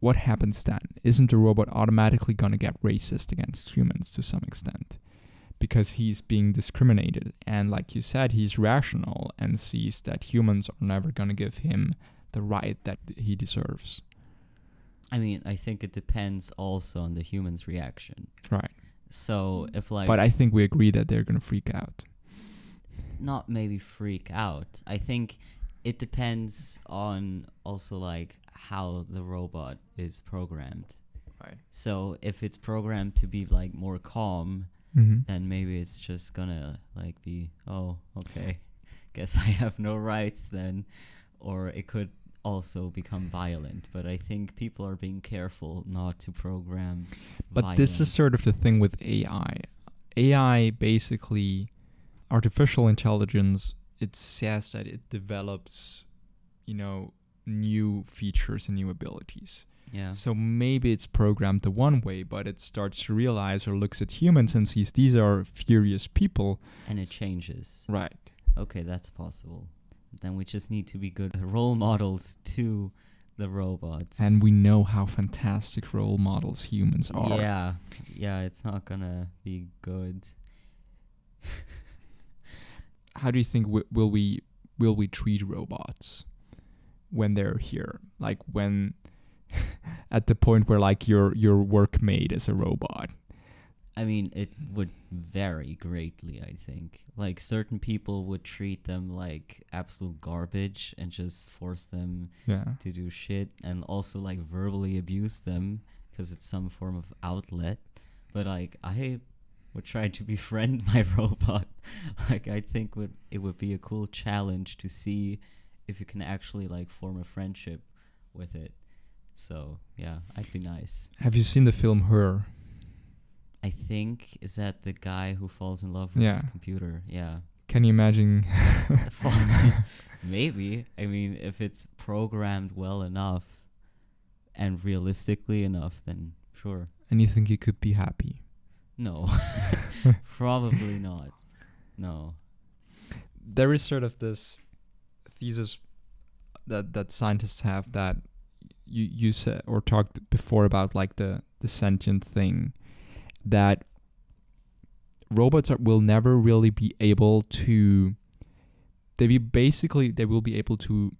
What 0.00 0.14
happens 0.16 0.62
then? 0.62 0.78
Isn't 1.02 1.30
the 1.30 1.36
robot 1.36 1.68
automatically 1.72 2.34
gonna 2.34 2.56
get 2.56 2.80
racist 2.82 3.32
against 3.32 3.76
humans 3.76 4.10
to 4.12 4.22
some 4.22 4.42
extent? 4.46 4.98
Because 5.58 5.92
he's 5.92 6.20
being 6.20 6.52
discriminated 6.52 7.32
and 7.44 7.68
like 7.68 7.96
you 7.96 8.00
said, 8.00 8.30
he's 8.30 8.58
rational 8.60 9.32
and 9.36 9.58
sees 9.58 10.00
that 10.02 10.32
humans 10.32 10.68
are 10.68 10.76
never 10.86 11.10
gonna 11.10 11.34
give 11.34 11.58
him 11.58 11.92
the 12.32 12.42
right 12.42 12.76
that 12.84 12.98
he 13.16 13.34
deserves. 13.36 14.02
I 15.10 15.18
mean, 15.18 15.42
I 15.46 15.56
think 15.56 15.82
it 15.82 15.92
depends 15.92 16.50
also 16.58 17.00
on 17.00 17.14
the 17.14 17.22
human's 17.22 17.66
reaction. 17.66 18.28
Right. 18.50 18.70
So 19.10 19.68
if 19.72 19.90
like 19.90 20.06
but 20.06 20.18
I 20.20 20.28
think 20.28 20.52
we 20.52 20.64
agree 20.64 20.90
that 20.90 21.08
they're 21.08 21.24
gonna 21.24 21.40
freak 21.40 21.72
out. 21.74 22.04
not 23.18 23.48
maybe 23.48 23.78
freak 23.78 24.30
out. 24.32 24.82
I 24.86 24.98
think 24.98 25.38
it 25.84 25.98
depends 25.98 26.78
on 26.86 27.46
also 27.64 27.96
like 27.96 28.36
how 28.52 29.06
the 29.08 29.22
robot 29.22 29.78
is 29.96 30.20
programmed. 30.20 30.94
Right. 31.42 31.54
So 31.70 32.16
if 32.20 32.42
it's 32.42 32.56
programmed 32.56 33.14
to 33.16 33.26
be 33.26 33.46
like 33.46 33.74
more 33.74 33.98
calm, 33.98 34.66
Mm-hmm. 34.96 35.18
then 35.26 35.48
maybe 35.48 35.78
it's 35.78 36.00
just 36.00 36.32
gonna 36.32 36.80
like 36.96 37.20
be 37.22 37.50
oh 37.66 37.98
okay, 38.16 38.58
guess 39.12 39.36
I 39.36 39.50
have 39.60 39.78
no 39.78 39.94
rights 39.96 40.48
then, 40.48 40.86
or 41.40 41.68
it 41.68 41.86
could 41.86 42.08
also 42.52 42.80
become 43.00 43.24
violent. 43.28 43.82
But 43.96 44.04
I 44.14 44.16
think 44.28 44.42
people 44.64 44.84
are 44.90 44.96
being 45.06 45.20
careful 45.34 45.72
not 45.86 46.14
to 46.24 46.32
program. 46.32 47.06
But 47.56 47.76
this 47.76 48.00
is 48.00 48.08
sort 48.20 48.32
of 48.34 48.42
the 48.48 48.52
thing 48.62 48.76
with 48.84 48.94
AI. 49.16 49.52
AI 50.16 50.70
basically, 50.70 51.68
artificial 52.30 52.84
intelligence, 52.94 53.74
it 54.00 54.12
says 54.16 54.72
that 54.72 54.86
it 54.94 55.00
develops, 55.10 56.06
you 56.66 56.74
know, 56.82 57.12
new 57.46 58.02
features 58.18 58.68
and 58.68 58.76
new 58.76 58.90
abilities. 58.90 59.66
yeah. 59.98 60.12
So 60.12 60.34
maybe 60.34 60.88
it's 60.92 61.06
programmed 61.06 61.60
the 61.68 61.70
one 61.86 62.00
way, 62.08 62.22
but 62.34 62.46
it 62.46 62.58
starts 62.58 62.98
to 63.06 63.14
realize 63.14 63.66
or 63.68 63.74
looks 63.84 64.02
at 64.02 64.10
humans 64.20 64.54
and 64.54 64.64
sees 64.68 64.92
these 64.92 65.16
are 65.16 65.44
furious 65.44 66.04
people. 66.20 66.50
and 66.88 66.98
it 66.98 67.08
changes. 67.20 67.84
Right. 67.88 68.18
Okay, 68.62 68.82
that's 68.82 69.10
possible. 69.10 69.62
Then 70.20 70.36
we 70.36 70.44
just 70.44 70.70
need 70.70 70.86
to 70.88 70.98
be 70.98 71.10
good 71.10 71.40
role 71.52 71.74
models 71.74 72.38
to 72.44 72.92
the 73.36 73.48
robots. 73.48 74.18
And 74.20 74.42
we 74.42 74.50
know 74.50 74.82
how 74.84 75.06
fantastic 75.06 75.94
role 75.94 76.18
models 76.18 76.64
humans 76.64 77.10
are. 77.12 77.38
yeah, 77.38 77.74
yeah, 78.12 78.40
it's 78.40 78.64
not 78.64 78.84
gonna 78.84 79.28
be 79.44 79.68
good. 79.80 80.26
How 83.16 83.30
do 83.30 83.38
you 83.38 83.44
think 83.44 83.66
w- 83.66 83.84
will 83.92 84.10
we 84.10 84.40
will 84.78 84.94
we 84.94 85.08
treat 85.08 85.42
robots 85.42 86.24
when 87.10 87.34
they're 87.34 87.58
here? 87.58 88.00
Like 88.18 88.38
when 88.50 88.94
at 90.10 90.26
the 90.26 90.34
point 90.34 90.68
where 90.68 90.78
like 90.80 91.08
your 91.08 91.34
your 91.34 91.64
workmate 91.64 92.32
is 92.32 92.48
a 92.48 92.54
robot. 92.54 93.10
I 93.96 94.04
mean, 94.04 94.30
it 94.34 94.50
would 94.72 94.90
vary 95.10 95.74
greatly. 95.76 96.40
I 96.42 96.52
think 96.54 97.02
like 97.16 97.40
certain 97.40 97.78
people 97.78 98.24
would 98.26 98.44
treat 98.44 98.84
them 98.84 99.08
like 99.10 99.62
absolute 99.72 100.20
garbage 100.20 100.94
and 100.98 101.10
just 101.10 101.50
force 101.50 101.84
them 101.84 102.30
Yeah. 102.46 102.64
to 102.80 102.92
do 102.92 103.10
shit, 103.10 103.48
and 103.62 103.84
also 103.84 104.18
like 104.20 104.38
verbally 104.40 104.98
abuse 104.98 105.40
them 105.40 105.80
because 106.10 106.32
it's 106.32 106.46
some 106.46 106.68
form 106.68 106.96
of 106.96 107.12
outlet. 107.22 107.78
But 108.32 108.46
like 108.46 108.76
I 108.84 109.20
would 109.74 109.84
try 109.84 110.08
to 110.08 110.24
befriend 110.24 110.86
my 110.94 111.04
robot. 111.16 111.66
like 112.30 112.48
I 112.48 112.60
think 112.60 112.96
would 112.96 113.14
it 113.30 113.38
would 113.38 113.58
be 113.58 113.72
a 113.74 113.78
cool 113.78 114.06
challenge 114.06 114.76
to 114.78 114.88
see 114.88 115.40
if 115.86 116.00
you 116.00 116.06
can 116.06 116.20
actually 116.22 116.68
like 116.68 116.90
form 116.90 117.18
a 117.20 117.24
friendship 117.24 117.80
with 118.34 118.54
it. 118.54 118.72
So 119.34 119.78
yeah, 119.96 120.18
I'd 120.36 120.52
be 120.52 120.58
nice. 120.58 121.08
Have 121.20 121.34
you 121.36 121.42
seen 121.44 121.64
the 121.64 121.72
film 121.72 122.02
Her? 122.02 122.46
I 123.62 123.70
think 123.70 124.38
is 124.40 124.56
that 124.56 124.82
the 124.82 124.92
guy 124.92 125.34
who 125.34 125.48
falls 125.48 125.82
in 125.82 125.92
love 125.92 126.14
with 126.14 126.24
his 126.24 126.42
computer. 126.50 127.02
Yeah. 127.08 127.38
Can 127.66 127.84
you 127.84 127.90
imagine? 127.90 128.44
Maybe. 130.22 130.86
I 130.96 131.06
mean, 131.06 131.38
if 131.40 131.60
it's 131.60 131.86
programmed 131.96 132.72
well 132.74 133.02
enough 133.02 133.44
and 134.54 134.82
realistically 134.84 135.64
enough, 135.64 136.02
then 136.04 136.32
sure. 136.54 136.88
and 137.10 137.20
you 137.20 137.26
think 137.26 137.50
you 137.50 137.58
could 137.58 137.80
be 137.80 137.92
happy? 137.92 138.42
No. 138.96 139.28
Probably 140.36 140.98
not. 140.98 141.30
No. 141.96 142.34
there 143.44 143.72
is 143.72 143.82
sort 143.82 144.04
of 144.04 144.18
this 144.18 144.58
thesis 145.28 145.78
that 146.66 146.92
that 146.92 147.10
scientists 147.10 147.62
have 147.62 147.92
that 147.92 148.16
you 148.86 149.04
you 149.04 149.32
said 149.32 149.62
or 149.66 149.80
talked 149.80 150.18
before 150.30 150.64
about 150.64 150.94
like 150.94 151.16
the 151.16 151.42
the 151.60 151.68
sentient 151.68 152.24
thing 152.24 152.72
that 153.50 153.84
robots 155.30 155.70
are, 155.70 155.76
will 155.78 156.00
never 156.00 156.38
really 156.38 156.70
be 156.70 156.94
able 157.00 157.42
to 157.42 158.14
they 159.18 159.26
be 159.26 159.38
basically 159.38 160.10
they 160.10 160.24
will 160.24 160.40
be 160.40 160.56
able 160.56 160.76
to 160.76 161.14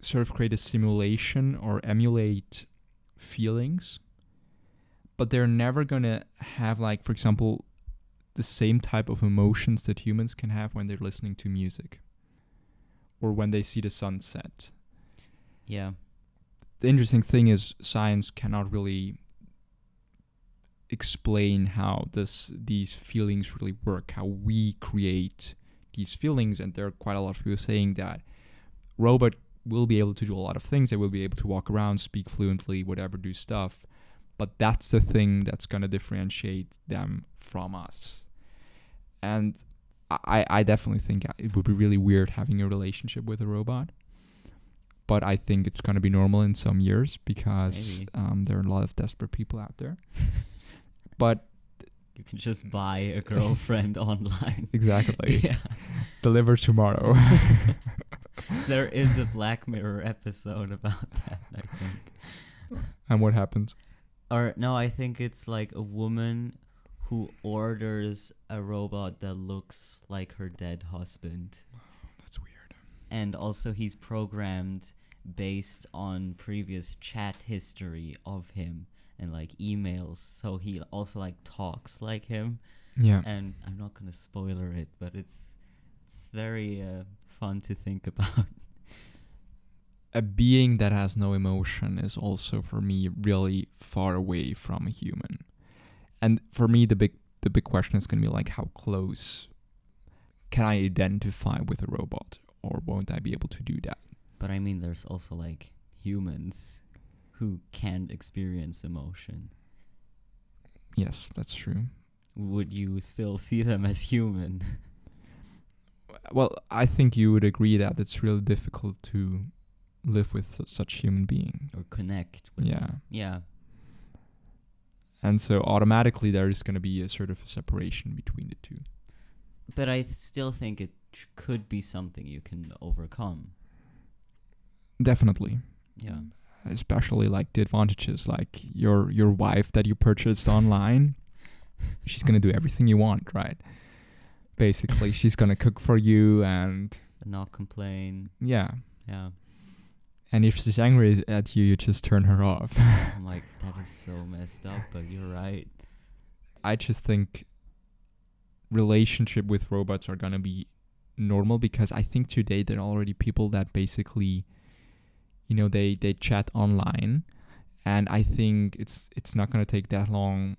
sort 0.00 0.22
of 0.22 0.32
create 0.32 0.52
a 0.52 0.56
simulation 0.56 1.56
or 1.56 1.80
emulate 1.82 2.66
feelings 3.16 3.98
but 5.16 5.30
they're 5.30 5.46
never 5.46 5.84
going 5.84 6.02
to 6.02 6.22
have 6.40 6.78
like 6.78 7.02
for 7.02 7.12
example 7.12 7.64
the 8.34 8.42
same 8.42 8.80
type 8.80 9.08
of 9.08 9.22
emotions 9.22 9.86
that 9.86 10.00
humans 10.00 10.34
can 10.34 10.50
have 10.50 10.74
when 10.74 10.86
they're 10.86 10.96
listening 11.00 11.34
to 11.36 11.48
music 11.48 12.00
or 13.20 13.32
when 13.32 13.50
they 13.50 13.62
see 13.62 13.80
the 13.80 13.90
sunset. 13.90 14.72
Yeah. 15.66 15.92
The 16.80 16.88
interesting 16.88 17.22
thing 17.22 17.46
is 17.48 17.74
science 17.80 18.30
cannot 18.30 18.70
really 18.70 19.16
explain 20.90 21.66
how 21.66 22.08
this 22.12 22.52
these 22.54 22.94
feelings 22.94 23.56
really 23.60 23.74
work, 23.84 24.12
how 24.12 24.24
we 24.24 24.74
create 24.74 25.54
these 25.94 26.14
feelings 26.14 26.60
and 26.60 26.74
there 26.74 26.86
are 26.86 26.90
quite 26.90 27.16
a 27.16 27.20
lot 27.20 27.36
of 27.36 27.44
people 27.44 27.56
saying 27.56 27.94
that 27.94 28.20
robot 28.98 29.34
will 29.66 29.86
be 29.86 29.98
able 29.98 30.14
to 30.14 30.26
do 30.26 30.34
a 30.34 30.38
lot 30.38 30.56
of 30.56 30.62
things, 30.62 30.90
they 30.90 30.96
will 30.96 31.08
be 31.08 31.24
able 31.24 31.36
to 31.36 31.46
walk 31.46 31.70
around, 31.70 31.98
speak 31.98 32.28
fluently, 32.28 32.84
whatever, 32.84 33.16
do 33.16 33.32
stuff. 33.32 33.86
But 34.36 34.58
that's 34.58 34.90
the 34.90 35.00
thing 35.00 35.40
that's 35.40 35.66
gonna 35.66 35.88
differentiate 35.88 36.78
them 36.86 37.24
from 37.36 37.74
us. 37.74 38.26
And 39.22 39.56
I, 40.10 40.44
I 40.50 40.62
definitely 40.62 41.00
think 41.00 41.24
it 41.38 41.56
would 41.56 41.64
be 41.64 41.72
really 41.72 41.96
weird 41.96 42.30
having 42.30 42.60
a 42.60 42.68
relationship 42.68 43.24
with 43.24 43.40
a 43.40 43.46
robot. 43.46 43.90
But 45.06 45.22
I 45.22 45.36
think 45.36 45.66
it's 45.66 45.80
going 45.80 45.94
to 45.94 46.00
be 46.00 46.08
normal 46.08 46.40
in 46.40 46.54
some 46.54 46.80
years 46.80 47.18
because 47.18 48.04
um, 48.14 48.44
there 48.44 48.56
are 48.56 48.62
a 48.62 48.68
lot 48.68 48.84
of 48.84 48.96
desperate 48.96 49.32
people 49.32 49.58
out 49.58 49.76
there. 49.76 49.98
but 51.18 51.46
You 52.16 52.24
can 52.24 52.38
just 52.38 52.70
buy 52.70 52.98
a 52.98 53.20
girlfriend 53.20 53.98
online. 54.10 54.68
exactly, 54.72 55.36
Yeah. 55.44 55.56
deliver 56.22 56.56
tomorrow. 56.56 57.14
There 58.66 58.88
is 58.88 59.18
a 59.18 59.24
Black 59.26 59.66
Mirror 59.68 60.02
episode 60.04 60.72
about 60.72 61.08
that, 61.12 61.40
I 61.54 61.60
think. 61.76 62.82
and 63.08 63.20
what 63.20 63.32
happens? 63.32 63.74
Or 64.30 64.52
no, 64.56 64.76
I 64.76 64.88
think 64.88 65.20
it's 65.20 65.46
like 65.48 65.72
a 65.74 65.80
woman 65.82 66.58
who 67.08 67.30
orders 67.42 68.32
a 68.50 68.60
robot 68.60 69.20
that 69.20 69.34
looks 69.34 70.00
like 70.08 70.34
her 70.36 70.48
dead 70.48 70.84
husband. 70.90 71.60
That's 72.20 72.38
weird. 72.40 72.74
And 73.10 73.34
also 73.36 73.72
he's 73.72 73.94
programmed 73.94 74.92
based 75.36 75.86
on 75.94 76.34
previous 76.34 76.96
chat 76.96 77.36
history 77.46 78.16
of 78.26 78.50
him 78.50 78.86
and 79.18 79.32
like 79.32 79.50
emails. 79.58 80.18
So 80.18 80.56
he 80.56 80.80
also 80.90 81.18
like 81.18 81.36
talks 81.44 82.02
like 82.02 82.26
him. 82.26 82.58
Yeah. 82.96 83.22
And 83.24 83.54
I'm 83.66 83.76
not 83.76 83.94
gonna 83.94 84.12
spoiler 84.12 84.72
it, 84.72 84.88
but 84.98 85.14
it's 85.14 85.50
it's 86.06 86.30
very 86.32 86.82
uh, 86.82 87.04
fun 87.26 87.60
to 87.62 87.74
think 87.74 88.06
about. 88.12 88.46
a 90.12 90.22
being 90.22 90.76
that 90.76 90.92
has 90.92 91.16
no 91.16 91.32
emotion 91.32 91.98
is 91.98 92.16
also 92.16 92.62
for 92.62 92.80
me 92.80 93.08
really 93.22 93.68
far 93.76 94.14
away 94.14 94.52
from 94.52 94.86
a 94.86 94.90
human. 94.90 95.38
And 96.22 96.40
for 96.52 96.68
me 96.68 96.86
the 96.86 96.96
big 96.96 97.12
the 97.42 97.50
big 97.50 97.64
question 97.64 97.96
is 97.96 98.06
to 98.06 98.16
be 98.16 98.26
like 98.26 98.50
how 98.50 98.70
close 98.74 99.48
can 100.50 100.64
I 100.64 100.76
identify 100.84 101.58
with 101.66 101.82
a 101.82 101.86
robot 101.88 102.38
or 102.62 102.80
won't 102.86 103.10
I 103.10 103.18
be 103.18 103.32
able 103.32 103.48
to 103.48 103.62
do 103.62 103.80
that? 103.82 103.98
But 104.38 104.50
I 104.50 104.58
mean, 104.58 104.80
there's 104.80 105.04
also 105.04 105.34
like 105.34 105.72
humans 106.00 106.80
who 107.38 107.60
can't 107.72 108.10
experience 108.10 108.84
emotion. 108.84 109.50
Yes, 110.96 111.28
that's 111.34 111.54
true. 111.54 111.84
Would 112.36 112.72
you 112.72 113.00
still 113.00 113.38
see 113.38 113.62
them 113.62 113.84
as 113.84 114.02
human? 114.12 114.62
Well, 116.32 116.54
I 116.70 116.86
think 116.86 117.16
you 117.16 117.32
would 117.32 117.44
agree 117.44 117.76
that 117.76 117.98
it's 117.98 118.22
really 118.22 118.40
difficult 118.40 119.02
to 119.04 119.44
live 120.04 120.32
with 120.32 120.54
su- 120.54 120.64
such 120.66 120.94
human 120.94 121.24
being. 121.26 121.70
or 121.76 121.84
connect 121.90 122.50
with 122.56 122.66
Yeah. 122.66 122.78
them? 122.80 123.02
Yeah. 123.10 123.40
And 125.22 125.40
so 125.40 125.60
automatically 125.62 126.30
there 126.30 126.48
is 126.48 126.62
going 126.62 126.74
to 126.74 126.80
be 126.80 127.00
a 127.00 127.08
sort 127.08 127.30
of 127.30 127.42
a 127.42 127.46
separation 127.46 128.14
between 128.14 128.48
the 128.48 128.56
two. 128.62 128.78
But 129.74 129.88
I 129.88 130.02
still 130.04 130.52
think 130.52 130.80
it 130.80 130.92
ch- 131.12 131.26
could 131.34 131.68
be 131.68 131.80
something 131.80 132.26
you 132.26 132.40
can 132.40 132.72
overcome. 132.80 133.52
Definitely. 135.02 135.60
Yeah. 135.96 136.20
Especially 136.70 137.28
like 137.28 137.52
the 137.52 137.62
advantages 137.62 138.26
like 138.28 138.60
your 138.74 139.10
your 139.10 139.30
wife 139.30 139.70
that 139.72 139.86
you 139.86 139.94
purchased 139.94 140.48
online 140.48 141.14
she's 142.06 142.22
gonna 142.22 142.40
do 142.40 142.50
everything 142.50 142.86
you 142.86 142.96
want 142.96 143.28
right 143.34 143.58
basically 144.56 145.12
she's 145.12 145.36
gonna 145.36 145.56
cook 145.56 145.78
for 145.80 145.96
you 145.96 146.42
and 146.44 147.00
Not 147.24 147.52
complain. 147.52 148.30
yeah 148.40 148.70
Yeah. 149.08 149.30
and 150.32 150.44
if 150.44 150.56
she's 150.56 150.78
angry 150.78 151.22
at 151.28 151.54
you 151.56 151.64
you 151.64 151.76
just 151.76 152.04
turn 152.04 152.24
her 152.24 152.42
off 152.42 152.72
I'm 153.16 153.24
like, 153.24 153.42
that 153.62 153.76
is 153.82 153.88
so 153.88 154.12
messed 154.24 154.64
up, 154.66 154.82
but 154.92 155.04
you're 155.10 155.28
right. 155.32 155.68
i 156.62 156.76
just 156.76 157.04
think 157.04 157.44
relationship 158.70 159.44
with 159.46 159.70
robots 159.70 160.08
are 160.08 160.16
gonna 160.16 160.38
be 160.38 160.66
normal 161.16 161.58
because 161.58 161.92
i 161.92 162.02
think 162.02 162.26
today 162.26 162.62
there 162.62 162.78
are 162.78 162.82
already 162.82 163.12
people 163.12 163.48
that 163.50 163.72
basically 163.72 164.44
you 165.54 165.62
know 165.62 165.68
they 165.68 165.94
they 165.94 166.12
chat 166.12 166.50
online 166.54 167.22
and 167.86 168.08
i 168.08 168.22
think 168.24 168.74
it's 168.82 169.08
it's 169.16 169.34
not 169.36 169.50
going 169.50 169.64
to 169.64 169.70
take 169.76 169.88
that 169.88 170.08
long 170.08 170.56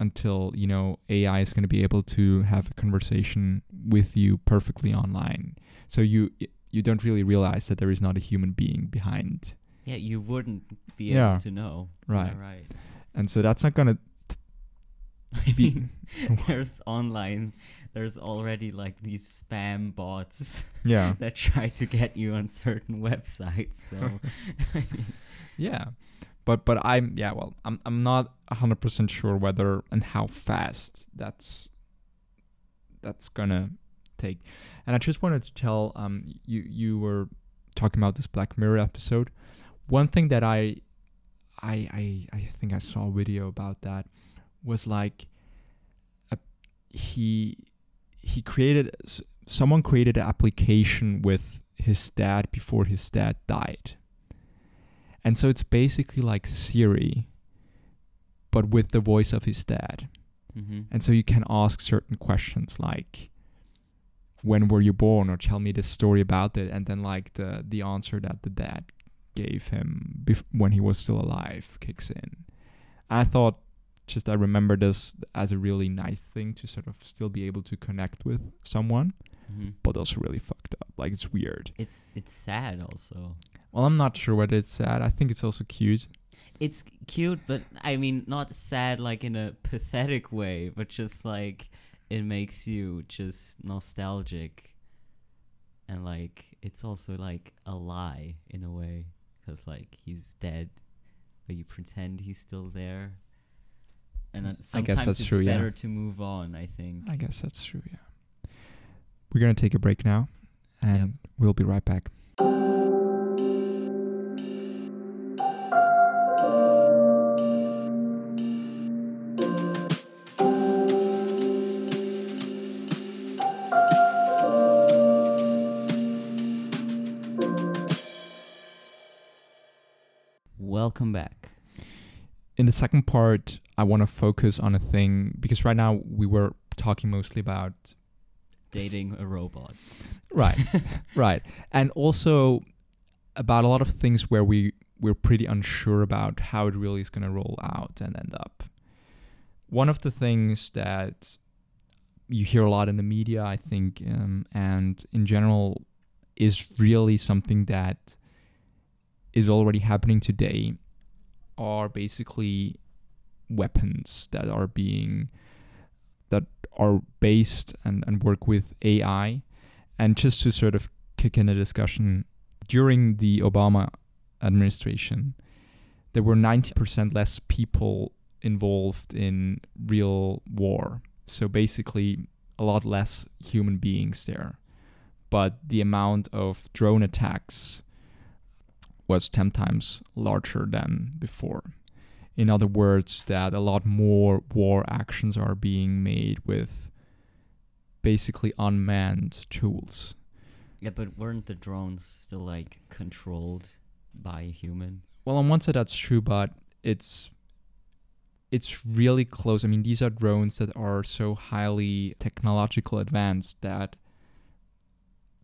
until 0.00 0.50
you 0.56 0.66
know 0.66 0.98
ai 1.08 1.38
is 1.40 1.52
going 1.52 1.62
to 1.62 1.68
be 1.68 1.82
able 1.84 2.02
to 2.02 2.42
have 2.42 2.68
a 2.70 2.74
conversation 2.74 3.62
with 3.88 4.16
you 4.16 4.38
perfectly 4.38 4.92
online 4.92 5.54
so 5.86 6.00
you 6.00 6.30
you 6.72 6.82
don't 6.82 7.04
really 7.04 7.22
realize 7.22 7.68
that 7.68 7.78
there 7.78 7.90
is 7.90 8.00
not 8.02 8.16
a 8.16 8.20
human 8.20 8.50
being 8.52 8.88
behind 8.90 9.54
Yeah, 9.84 9.96
you 9.96 10.20
wouldn't 10.20 10.62
be 10.96 11.04
Yeah. 11.12 11.30
able 11.30 11.40
to 11.40 11.50
know. 11.50 11.88
Right. 12.06 12.32
Yeah, 12.34 12.40
right. 12.50 12.66
and 13.14 13.28
so 13.30 13.42
that's 13.42 13.62
not 13.64 13.74
going 13.74 13.88
to 14.28 15.54
be 15.56 15.84
there's 16.46 16.80
online, 16.86 17.52
there's 17.92 18.16
already 18.16 18.72
like 18.72 19.00
these 19.02 19.22
spam 19.22 19.94
bots 19.94 20.70
yeah 20.84 21.14
that 21.18 21.34
try 21.34 21.68
to 21.68 21.86
get 21.86 22.16
you 22.16 22.34
on 22.34 22.48
certain 22.48 23.00
websites. 23.00 23.88
So, 23.90 24.20
I 24.74 24.78
mean, 24.92 25.06
Yeah, 25.56 25.86
but 26.44 26.64
but 26.64 26.84
I'm 26.84 27.12
yeah. 27.14 27.32
Well, 27.32 27.54
I'm 27.64 27.80
I'm 27.84 28.02
not 28.02 28.32
hundred 28.50 28.80
percent 28.80 29.10
sure 29.10 29.36
whether 29.36 29.84
and 29.90 30.02
how 30.02 30.26
fast 30.26 31.06
that's 31.14 31.68
that's 33.02 33.28
gonna 33.28 33.70
take. 34.18 34.38
And 34.86 34.94
I 34.94 34.98
just 34.98 35.22
wanted 35.22 35.42
to 35.42 35.54
tell 35.54 35.92
um 35.96 36.24
you 36.46 36.64
you 36.66 36.98
were 36.98 37.28
talking 37.74 38.00
about 38.00 38.16
this 38.16 38.26
Black 38.26 38.58
Mirror 38.58 38.78
episode. 38.78 39.30
One 39.88 40.08
thing 40.08 40.28
that 40.28 40.42
I 40.42 40.76
I 41.62 41.88
I 41.92 42.26
I 42.32 42.40
think 42.40 42.72
I 42.72 42.78
saw 42.78 43.08
a 43.08 43.12
video 43.12 43.48
about 43.48 43.82
that 43.82 44.06
was 44.64 44.86
like 44.86 45.26
a, 46.30 46.38
he 46.90 47.58
he 48.34 48.40
created 48.42 48.90
someone 49.46 49.82
created 49.82 50.16
an 50.16 50.26
application 50.32 51.22
with 51.22 51.44
his 51.76 52.10
dad 52.10 52.42
before 52.52 52.84
his 52.84 53.10
dad 53.10 53.36
died. 53.46 53.96
And 55.24 55.38
so 55.38 55.48
it's 55.48 55.62
basically 55.62 56.22
like 56.32 56.46
Siri, 56.46 57.14
but 58.50 58.64
with 58.74 58.88
the 58.90 59.00
voice 59.00 59.32
of 59.36 59.44
his 59.44 59.64
dad. 59.64 60.08
mhm. 60.56 60.84
And 60.90 61.02
so 61.02 61.12
you 61.12 61.24
can 61.24 61.44
ask 61.48 61.80
certain 61.80 62.16
questions 62.16 62.78
like, 62.78 63.30
when 64.42 64.68
were 64.68 64.82
you 64.82 64.92
born? 64.92 65.30
Or 65.30 65.36
tell 65.36 65.60
me 65.60 65.72
the 65.72 65.82
story 65.82 66.20
about 66.20 66.56
it. 66.56 66.68
And 66.74 66.86
then 66.86 67.02
like 67.02 67.26
the, 67.34 67.64
the 67.66 67.82
answer 67.82 68.20
that 68.20 68.38
the 68.42 68.50
dad 68.50 68.82
gave 69.34 69.68
him 69.68 70.20
bef- 70.24 70.44
when 70.52 70.72
he 70.72 70.80
was 70.80 70.98
still 70.98 71.20
alive 71.20 71.78
kicks 71.80 72.10
in. 72.10 72.44
I 73.08 73.24
thought 73.24 73.56
just 74.06 74.28
I 74.28 74.34
remember 74.34 74.76
this 74.76 75.14
as 75.34 75.52
a 75.52 75.58
really 75.58 75.88
nice 75.88 76.20
thing 76.20 76.54
to 76.54 76.66
sort 76.66 76.86
of 76.86 76.96
still 77.02 77.28
be 77.28 77.46
able 77.46 77.62
to 77.62 77.76
connect 77.76 78.24
with 78.24 78.52
someone, 78.64 79.12
Mhm. 79.50 79.74
but 79.82 79.96
also 79.96 80.20
really 80.20 80.38
fucked 80.38 80.74
up. 80.80 80.92
Like 80.96 81.12
it's 81.12 81.32
weird. 81.32 81.70
it's 81.78 82.04
it's 82.14 82.32
sad 82.32 82.80
also. 82.80 83.36
Well, 83.72 83.86
I'm 83.86 83.96
not 83.96 84.16
sure 84.16 84.34
whether 84.34 84.56
it's 84.56 84.70
sad. 84.70 85.00
I 85.02 85.08
think 85.08 85.30
it's 85.30 85.44
also 85.44 85.64
cute. 85.64 86.08
It's 86.60 86.84
cute, 87.06 87.40
but 87.46 87.62
I 87.80 87.96
mean, 87.96 88.24
not 88.26 88.50
sad 88.54 89.00
like 89.00 89.24
in 89.24 89.34
a 89.36 89.54
pathetic 89.62 90.30
way, 90.32 90.68
but 90.68 90.88
just 90.88 91.24
like 91.24 91.70
it 92.10 92.22
makes 92.22 92.66
you 92.68 93.02
just 93.08 93.64
nostalgic. 93.64 94.76
And 95.88 96.04
like, 96.04 96.44
it's 96.62 96.84
also 96.84 97.16
like 97.16 97.52
a 97.66 97.74
lie 97.74 98.36
in 98.50 98.64
a 98.64 98.70
way, 98.70 99.06
because 99.40 99.66
like 99.66 99.96
he's 100.04 100.34
dead, 100.34 100.70
but 101.46 101.56
you 101.56 101.64
pretend 101.64 102.20
he's 102.20 102.38
still 102.38 102.68
there. 102.68 103.14
And 104.34 104.46
uh, 104.46 104.52
I 104.74 104.80
guess 104.80 105.04
that's 105.04 105.20
it's 105.20 105.28
true, 105.28 105.40
yeah. 105.40 105.52
better 105.52 105.70
to 105.70 105.88
move 105.88 106.20
on, 106.20 106.54
I 106.54 106.66
think. 106.66 107.04
I 107.10 107.16
guess 107.16 107.40
that's 107.40 107.64
true. 107.64 107.82
Yeah. 107.90 107.98
We're 109.32 109.40
gonna 109.40 109.54
take 109.54 109.74
a 109.74 109.78
break 109.78 110.04
now, 110.04 110.28
and 110.82 111.18
we'll 111.38 111.52
be 111.52 111.64
right 111.64 111.84
back. 111.84 112.08
Welcome 130.58 131.12
back. 131.12 131.50
In 132.56 132.66
the 132.66 132.72
second 132.72 133.06
part, 133.06 133.60
I 133.82 133.84
want 133.84 134.00
to 134.00 134.06
focus 134.06 134.60
on 134.60 134.76
a 134.76 134.78
thing 134.78 135.36
because 135.40 135.64
right 135.64 135.76
now 135.76 135.98
we 136.08 136.24
were 136.24 136.54
talking 136.76 137.10
mostly 137.10 137.40
about 137.40 137.94
Dating 138.70 139.16
a 139.18 139.26
robot. 139.26 139.74
right, 140.32 140.56
right, 141.16 141.44
and 141.72 141.90
also 141.96 142.62
about 143.34 143.64
a 143.64 143.66
lot 143.66 143.80
of 143.80 143.88
things 143.88 144.30
where 144.30 144.44
we 144.44 144.72
we're 145.00 145.14
pretty 145.14 145.46
unsure 145.46 146.00
about 146.00 146.38
how 146.38 146.68
it 146.68 146.76
really 146.76 147.00
is 147.00 147.10
going 147.10 147.24
to 147.24 147.30
roll 147.30 147.58
out 147.60 148.00
and 148.00 148.16
end 148.16 148.32
up. 148.38 148.62
One 149.68 149.88
of 149.88 150.02
the 150.02 150.12
things 150.12 150.70
that 150.70 151.38
you 152.28 152.44
hear 152.44 152.62
a 152.62 152.70
lot 152.70 152.88
in 152.88 152.98
the 152.98 153.02
media, 153.02 153.42
I 153.42 153.56
think, 153.56 154.00
um, 154.06 154.46
and 154.52 155.04
in 155.12 155.26
general, 155.26 155.82
is 156.36 156.68
really 156.78 157.16
something 157.16 157.64
that 157.64 158.16
is 159.32 159.50
already 159.50 159.80
happening 159.80 160.20
today, 160.20 160.74
are 161.58 161.88
basically 161.88 162.76
weapons 163.52 164.28
that 164.32 164.48
are 164.48 164.66
being 164.66 165.28
that 166.30 166.44
are 166.78 167.02
based 167.20 167.74
and, 167.84 168.02
and 168.06 168.22
work 168.22 168.46
with 168.46 168.74
AI. 168.82 169.42
And 169.98 170.16
just 170.16 170.42
to 170.42 170.52
sort 170.52 170.74
of 170.74 170.88
kick 171.16 171.36
in 171.38 171.48
a 171.48 171.54
discussion, 171.54 172.24
during 172.66 173.16
the 173.16 173.40
Obama 173.40 173.88
administration, 174.42 175.34
there 176.12 176.22
were 176.22 176.34
90% 176.34 177.14
less 177.14 177.38
people 177.38 178.12
involved 178.40 179.14
in 179.14 179.60
real 179.86 180.42
war. 180.50 181.02
So 181.26 181.48
basically, 181.48 182.26
a 182.58 182.64
lot 182.64 182.84
less 182.84 183.26
human 183.44 183.76
beings 183.76 184.26
there. 184.26 184.58
But 185.30 185.56
the 185.66 185.80
amount 185.80 186.28
of 186.32 186.70
drone 186.72 187.02
attacks 187.02 187.82
was 189.08 189.28
10 189.28 189.50
times 189.50 190.02
larger 190.16 190.66
than 190.68 191.12
before. 191.18 191.62
In 192.36 192.48
other 192.48 192.66
words, 192.66 193.24
that 193.24 193.52
a 193.52 193.60
lot 193.60 193.84
more 193.84 194.42
war 194.54 194.84
actions 194.88 195.36
are 195.36 195.54
being 195.54 196.02
made 196.02 196.38
with 196.46 196.90
basically 198.00 198.52
unmanned 198.58 199.46
tools. 199.50 200.14
Yeah, 200.80 200.90
but 200.90 201.16
weren't 201.16 201.46
the 201.46 201.54
drones 201.54 202.04
still 202.04 202.40
like 202.40 202.80
controlled 202.88 203.68
by 204.14 204.42
a 204.42 204.50
human? 204.50 205.02
Well, 205.24 205.36
on 205.36 205.48
one 205.48 205.60
side 205.60 205.76
that's 205.76 205.96
true, 205.96 206.20
but 206.20 206.50
it's 206.82 207.30
it's 208.50 208.84
really 208.84 209.24
close. 209.24 209.64
I 209.64 209.68
mean, 209.68 209.82
these 209.82 210.02
are 210.02 210.10
drones 210.10 210.58
that 210.58 210.76
are 210.76 211.04
so 211.04 211.34
highly 211.34 212.14
technological 212.18 212.98
advanced 212.98 213.62
that 213.62 213.96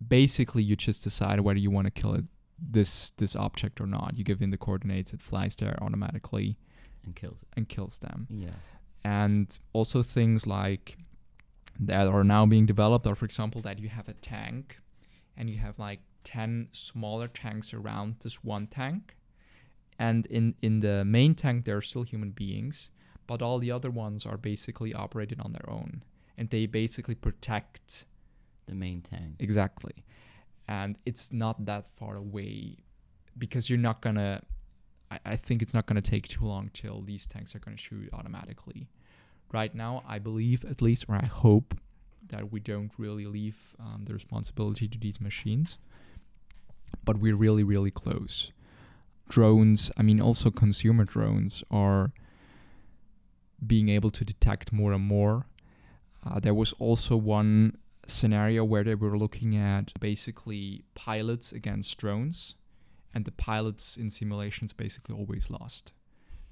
basically 0.06 0.62
you 0.62 0.76
just 0.76 1.04
decide 1.04 1.40
whether 1.40 1.58
you 1.58 1.70
want 1.70 1.86
to 1.86 1.90
kill 1.90 2.14
it 2.14 2.26
this 2.58 3.10
this 3.12 3.36
object 3.36 3.80
or 3.80 3.86
not. 3.86 4.16
You 4.16 4.24
give 4.24 4.42
in 4.42 4.50
the 4.50 4.58
coordinates, 4.58 5.12
it 5.12 5.22
flies 5.22 5.56
there 5.56 5.76
automatically 5.80 6.58
And 7.08 7.16
kills 7.16 7.42
it. 7.42 7.48
and 7.56 7.68
kills 7.68 7.98
them. 7.98 8.26
Yeah. 8.30 8.56
And 9.04 9.46
also 9.72 10.02
things 10.02 10.46
like 10.46 10.96
that 11.80 12.06
are 12.08 12.24
now 12.24 12.44
being 12.46 12.66
developed 12.66 13.06
are 13.06 13.14
for 13.14 13.24
example 13.24 13.60
that 13.62 13.78
you 13.78 13.88
have 13.88 14.08
a 14.08 14.14
tank 14.14 14.78
and 15.36 15.48
you 15.48 15.58
have 15.58 15.78
like 15.78 16.00
10 16.24 16.68
smaller 16.72 17.28
tanks 17.28 17.72
around 17.72 18.16
this 18.22 18.42
one 18.44 18.66
tank 18.66 19.16
and 19.98 20.26
in 20.26 20.54
in 20.60 20.80
the 20.80 21.04
main 21.04 21.34
tank 21.34 21.64
there 21.64 21.76
are 21.76 21.86
still 21.92 22.02
human 22.02 22.30
beings 22.30 22.90
but 23.28 23.40
all 23.42 23.58
the 23.60 23.70
other 23.70 23.90
ones 23.90 24.26
are 24.26 24.36
basically 24.36 24.92
operated 24.92 25.38
on 25.40 25.52
their 25.52 25.68
own 25.70 26.02
and 26.36 26.50
they 26.50 26.66
basically 26.66 27.14
protect 27.14 28.04
The 28.66 28.74
main 28.74 29.00
tank. 29.00 29.36
exactly 29.38 29.96
and 30.66 30.98
it's 31.06 31.32
not 31.32 31.64
that 31.66 31.84
far 31.98 32.16
away 32.16 32.78
because 33.44 33.70
you're 33.70 33.86
not 33.90 34.00
gonna 34.00 34.42
I, 35.10 35.18
I 35.24 35.36
think 35.36 35.62
it's 35.62 35.74
not 35.74 35.86
gonna 35.86 36.02
take 36.02 36.28
too 36.28 36.44
long 36.44 36.70
till 36.72 37.02
these 37.02 37.26
tanks 37.26 37.54
are 37.54 37.58
gonna 37.58 37.76
shoot 37.76 38.08
automatically. 38.12 38.88
Right 39.52 39.74
now 39.74 40.02
i 40.06 40.18
believe 40.18 40.64
at 40.66 40.82
least 40.82 41.06
or 41.08 41.14
i 41.14 41.24
hope 41.24 41.74
that 42.28 42.52
we 42.52 42.60
don't 42.60 42.92
really 42.98 43.24
leave 43.24 43.74
um, 43.80 44.02
the 44.04 44.12
responsibility 44.12 44.86
to 44.88 44.98
these 44.98 45.20
machines 45.20 45.78
but 47.04 47.16
we're 47.16 47.36
really 47.36 47.64
really 47.64 47.90
close. 47.90 48.52
Drones 49.28 49.90
i 49.96 50.02
mean 50.02 50.20
also 50.20 50.50
consumer 50.50 51.04
drones 51.04 51.64
are 51.70 52.12
being 53.64 53.88
able 53.88 54.10
to 54.10 54.24
detect 54.24 54.72
more 54.72 54.92
and 54.92 55.04
more. 55.04 55.46
Uh, 56.24 56.40
there 56.40 56.54
was 56.54 56.72
also 56.74 57.16
one 57.16 57.76
scenario 58.06 58.64
where 58.64 58.84
they 58.84 58.94
were 58.94 59.18
looking 59.18 59.56
at 59.56 59.92
basically 60.00 60.84
pilots 60.94 61.52
against 61.52 61.98
drones, 61.98 62.54
and 63.14 63.24
the 63.24 63.32
pilots 63.32 63.96
in 63.96 64.10
simulations 64.10 64.72
basically 64.72 65.14
always 65.14 65.50
lost 65.50 65.92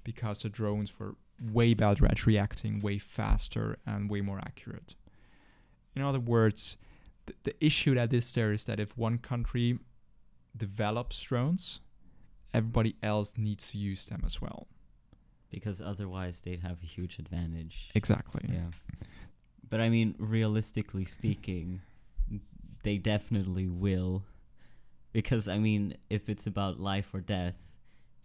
because 0.05 0.39
the 0.39 0.49
drones 0.49 0.99
were 0.99 1.17
way 1.43 1.75
better 1.75 2.07
at 2.07 2.27
reacting, 2.27 2.81
way 2.81 2.99
faster, 2.99 3.77
and 3.87 4.09
way 4.09 4.21
more 4.21 4.39
accurate. 4.39 4.95
In 5.95 6.03
other 6.03 6.21
words, 6.21 6.79
th- 7.27 7.39
the 7.43 7.65
issue 7.65 7.95
that 7.95 8.13
is 8.13 8.33
there 8.33 8.53
is 8.53 8.65
that 8.65 8.81
if 8.81 8.97
one 8.97 9.19
country 9.19 9.79
develops 10.57 11.21
drones, 11.21 11.81
everybody 12.55 12.97
else 13.03 13.35
needs 13.37 13.73
to 13.73 13.79
use 13.79 14.05
them 14.07 14.23
as 14.25 14.41
well. 14.41 14.69
Because 15.51 15.81
otherwise 15.81 16.41
they'd 16.41 16.61
have 16.61 16.83
a 16.83 16.87
huge 16.87 17.19
advantage. 17.19 17.91
Exactly. 17.95 18.43
Yeah. 18.49 18.71
But 19.69 19.81
I 19.81 19.89
mean, 19.89 20.15
realistically 20.19 21.05
speaking, 21.05 21.81
they 22.83 22.99
definitely 22.99 23.67
will. 23.67 24.25
Because, 25.19 25.45
I 25.57 25.59
mean, 25.69 25.83
if 26.17 26.29
it's 26.33 26.47
about 26.47 26.79
life 26.93 27.09
or 27.15 27.21
death, 27.21 27.59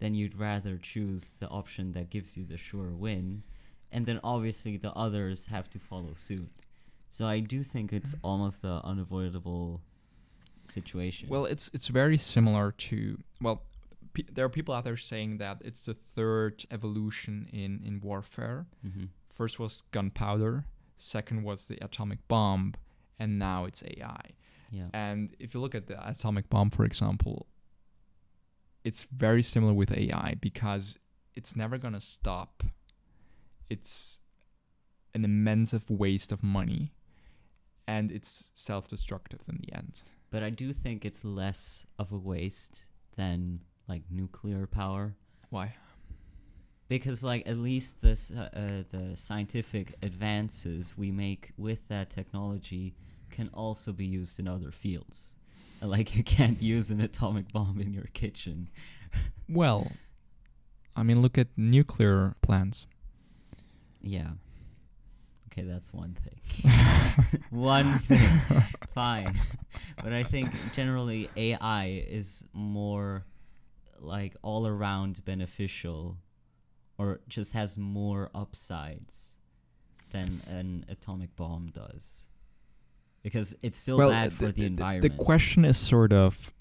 then 0.00 0.14
you'd 0.18 0.36
rather 0.50 0.74
choose 0.92 1.22
the 1.40 1.48
option 1.48 1.92
that 1.92 2.10
gives 2.14 2.36
you 2.36 2.44
the 2.44 2.58
sure 2.68 2.90
win. 3.06 3.42
And 3.94 4.04
then 4.06 4.18
obviously 4.22 4.76
the 4.76 4.92
others 5.06 5.38
have 5.46 5.66
to 5.70 5.78
follow 5.78 6.12
suit. 6.14 6.50
So 7.08 7.22
I 7.36 7.40
do 7.40 7.62
think 7.62 7.92
it's 7.92 8.14
almost 8.22 8.64
an 8.64 8.80
unavoidable 8.92 9.80
situation. 10.76 11.28
Well, 11.28 11.46
it's 11.46 11.70
it's 11.76 11.88
very 11.88 12.16
similar 12.34 12.72
to 12.88 13.18
well, 13.40 13.62
pe- 14.14 14.30
there 14.34 14.44
are 14.44 14.54
people 14.58 14.74
out 14.74 14.84
there 14.84 14.96
saying 14.96 15.38
that 15.38 15.56
it's 15.64 15.86
the 15.86 15.94
third 15.94 16.54
evolution 16.70 17.48
in 17.52 17.80
in 17.84 18.00
warfare. 18.00 18.66
hmm 18.82 19.06
First 19.28 19.58
was 19.58 19.82
gunpowder, 19.92 20.64
second 20.96 21.42
was 21.42 21.66
the 21.68 21.78
atomic 21.84 22.18
bomb, 22.28 22.74
and 23.18 23.38
now 23.38 23.64
it's 23.68 23.82
AI. 23.82 24.22
Yeah. 24.72 24.86
And 24.92 25.34
if 25.38 25.54
you 25.54 25.60
look 25.60 25.74
at 25.74 25.86
the 25.86 26.08
atomic 26.08 26.48
bomb, 26.50 26.70
for 26.70 26.84
example, 26.84 27.46
it's 28.84 29.04
very 29.04 29.42
similar 29.42 29.74
with 29.74 29.96
AI 29.96 30.34
because 30.40 30.98
it's 31.34 31.54
never 31.54 31.78
gonna 31.78 32.00
stop. 32.00 32.64
It's 33.70 34.20
an 35.14 35.24
immense 35.24 35.74
waste 35.88 36.32
of 36.32 36.42
money, 36.42 36.92
and 37.86 38.10
it's 38.10 38.50
self-destructive 38.54 39.40
in 39.48 39.58
the 39.58 39.72
end. 39.76 40.02
But 40.30 40.42
I 40.42 40.50
do 40.50 40.72
think 40.72 41.04
it's 41.04 41.24
less 41.24 41.86
of 41.98 42.10
a 42.10 42.18
waste 42.18 42.88
than 43.16 43.60
like 43.86 44.04
nuclear 44.10 44.66
power 44.66 45.14
Why? 45.50 45.74
because 46.88 47.22
like 47.22 47.46
at 47.46 47.58
least 47.58 48.02
this 48.02 48.30
uh, 48.30 48.48
uh, 48.54 48.84
the 48.90 49.16
scientific 49.16 49.94
advances 50.02 50.96
we 50.96 51.10
make 51.10 51.52
with 51.56 51.88
that 51.88 52.10
technology 52.10 52.94
can 53.32 53.48
also 53.52 53.92
be 53.92 54.04
used 54.06 54.38
in 54.38 54.48
other 54.48 54.70
fields. 54.70 55.36
Like 55.84 56.14
you 56.14 56.22
can't 56.22 56.62
use 56.62 56.90
an 56.90 57.00
atomic 57.00 57.52
bomb 57.52 57.80
in 57.80 57.92
your 57.92 58.08
kitchen. 58.12 58.68
Well, 59.48 59.90
I 60.94 61.02
mean, 61.02 61.20
look 61.20 61.36
at 61.36 61.48
nuclear 61.56 62.36
plants. 62.40 62.86
Yeah. 64.00 64.30
Okay, 65.48 65.62
that's 65.62 65.92
one 65.92 66.14
thing. 66.14 67.42
one 67.50 67.98
thing. 67.98 68.62
Fine. 68.88 69.34
But 70.02 70.12
I 70.12 70.22
think 70.22 70.54
generally 70.72 71.28
AI 71.36 72.04
is 72.08 72.46
more 72.54 73.26
like 74.00 74.36
all 74.42 74.66
around 74.66 75.22
beneficial 75.24 76.16
or 76.96 77.20
just 77.28 77.52
has 77.52 77.76
more 77.76 78.30
upsides 78.34 79.38
than 80.10 80.40
an 80.48 80.86
atomic 80.88 81.34
bomb 81.36 81.70
does. 81.72 82.28
Because 83.22 83.54
it's 83.62 83.78
still 83.78 83.98
bad 83.98 84.32
for 84.32 84.50
the, 84.50 84.66
environment. 84.66 85.16
The 85.16 85.24
question 85.24 85.64
is 85.64 85.76
sort 85.76 86.12
of 86.12 86.52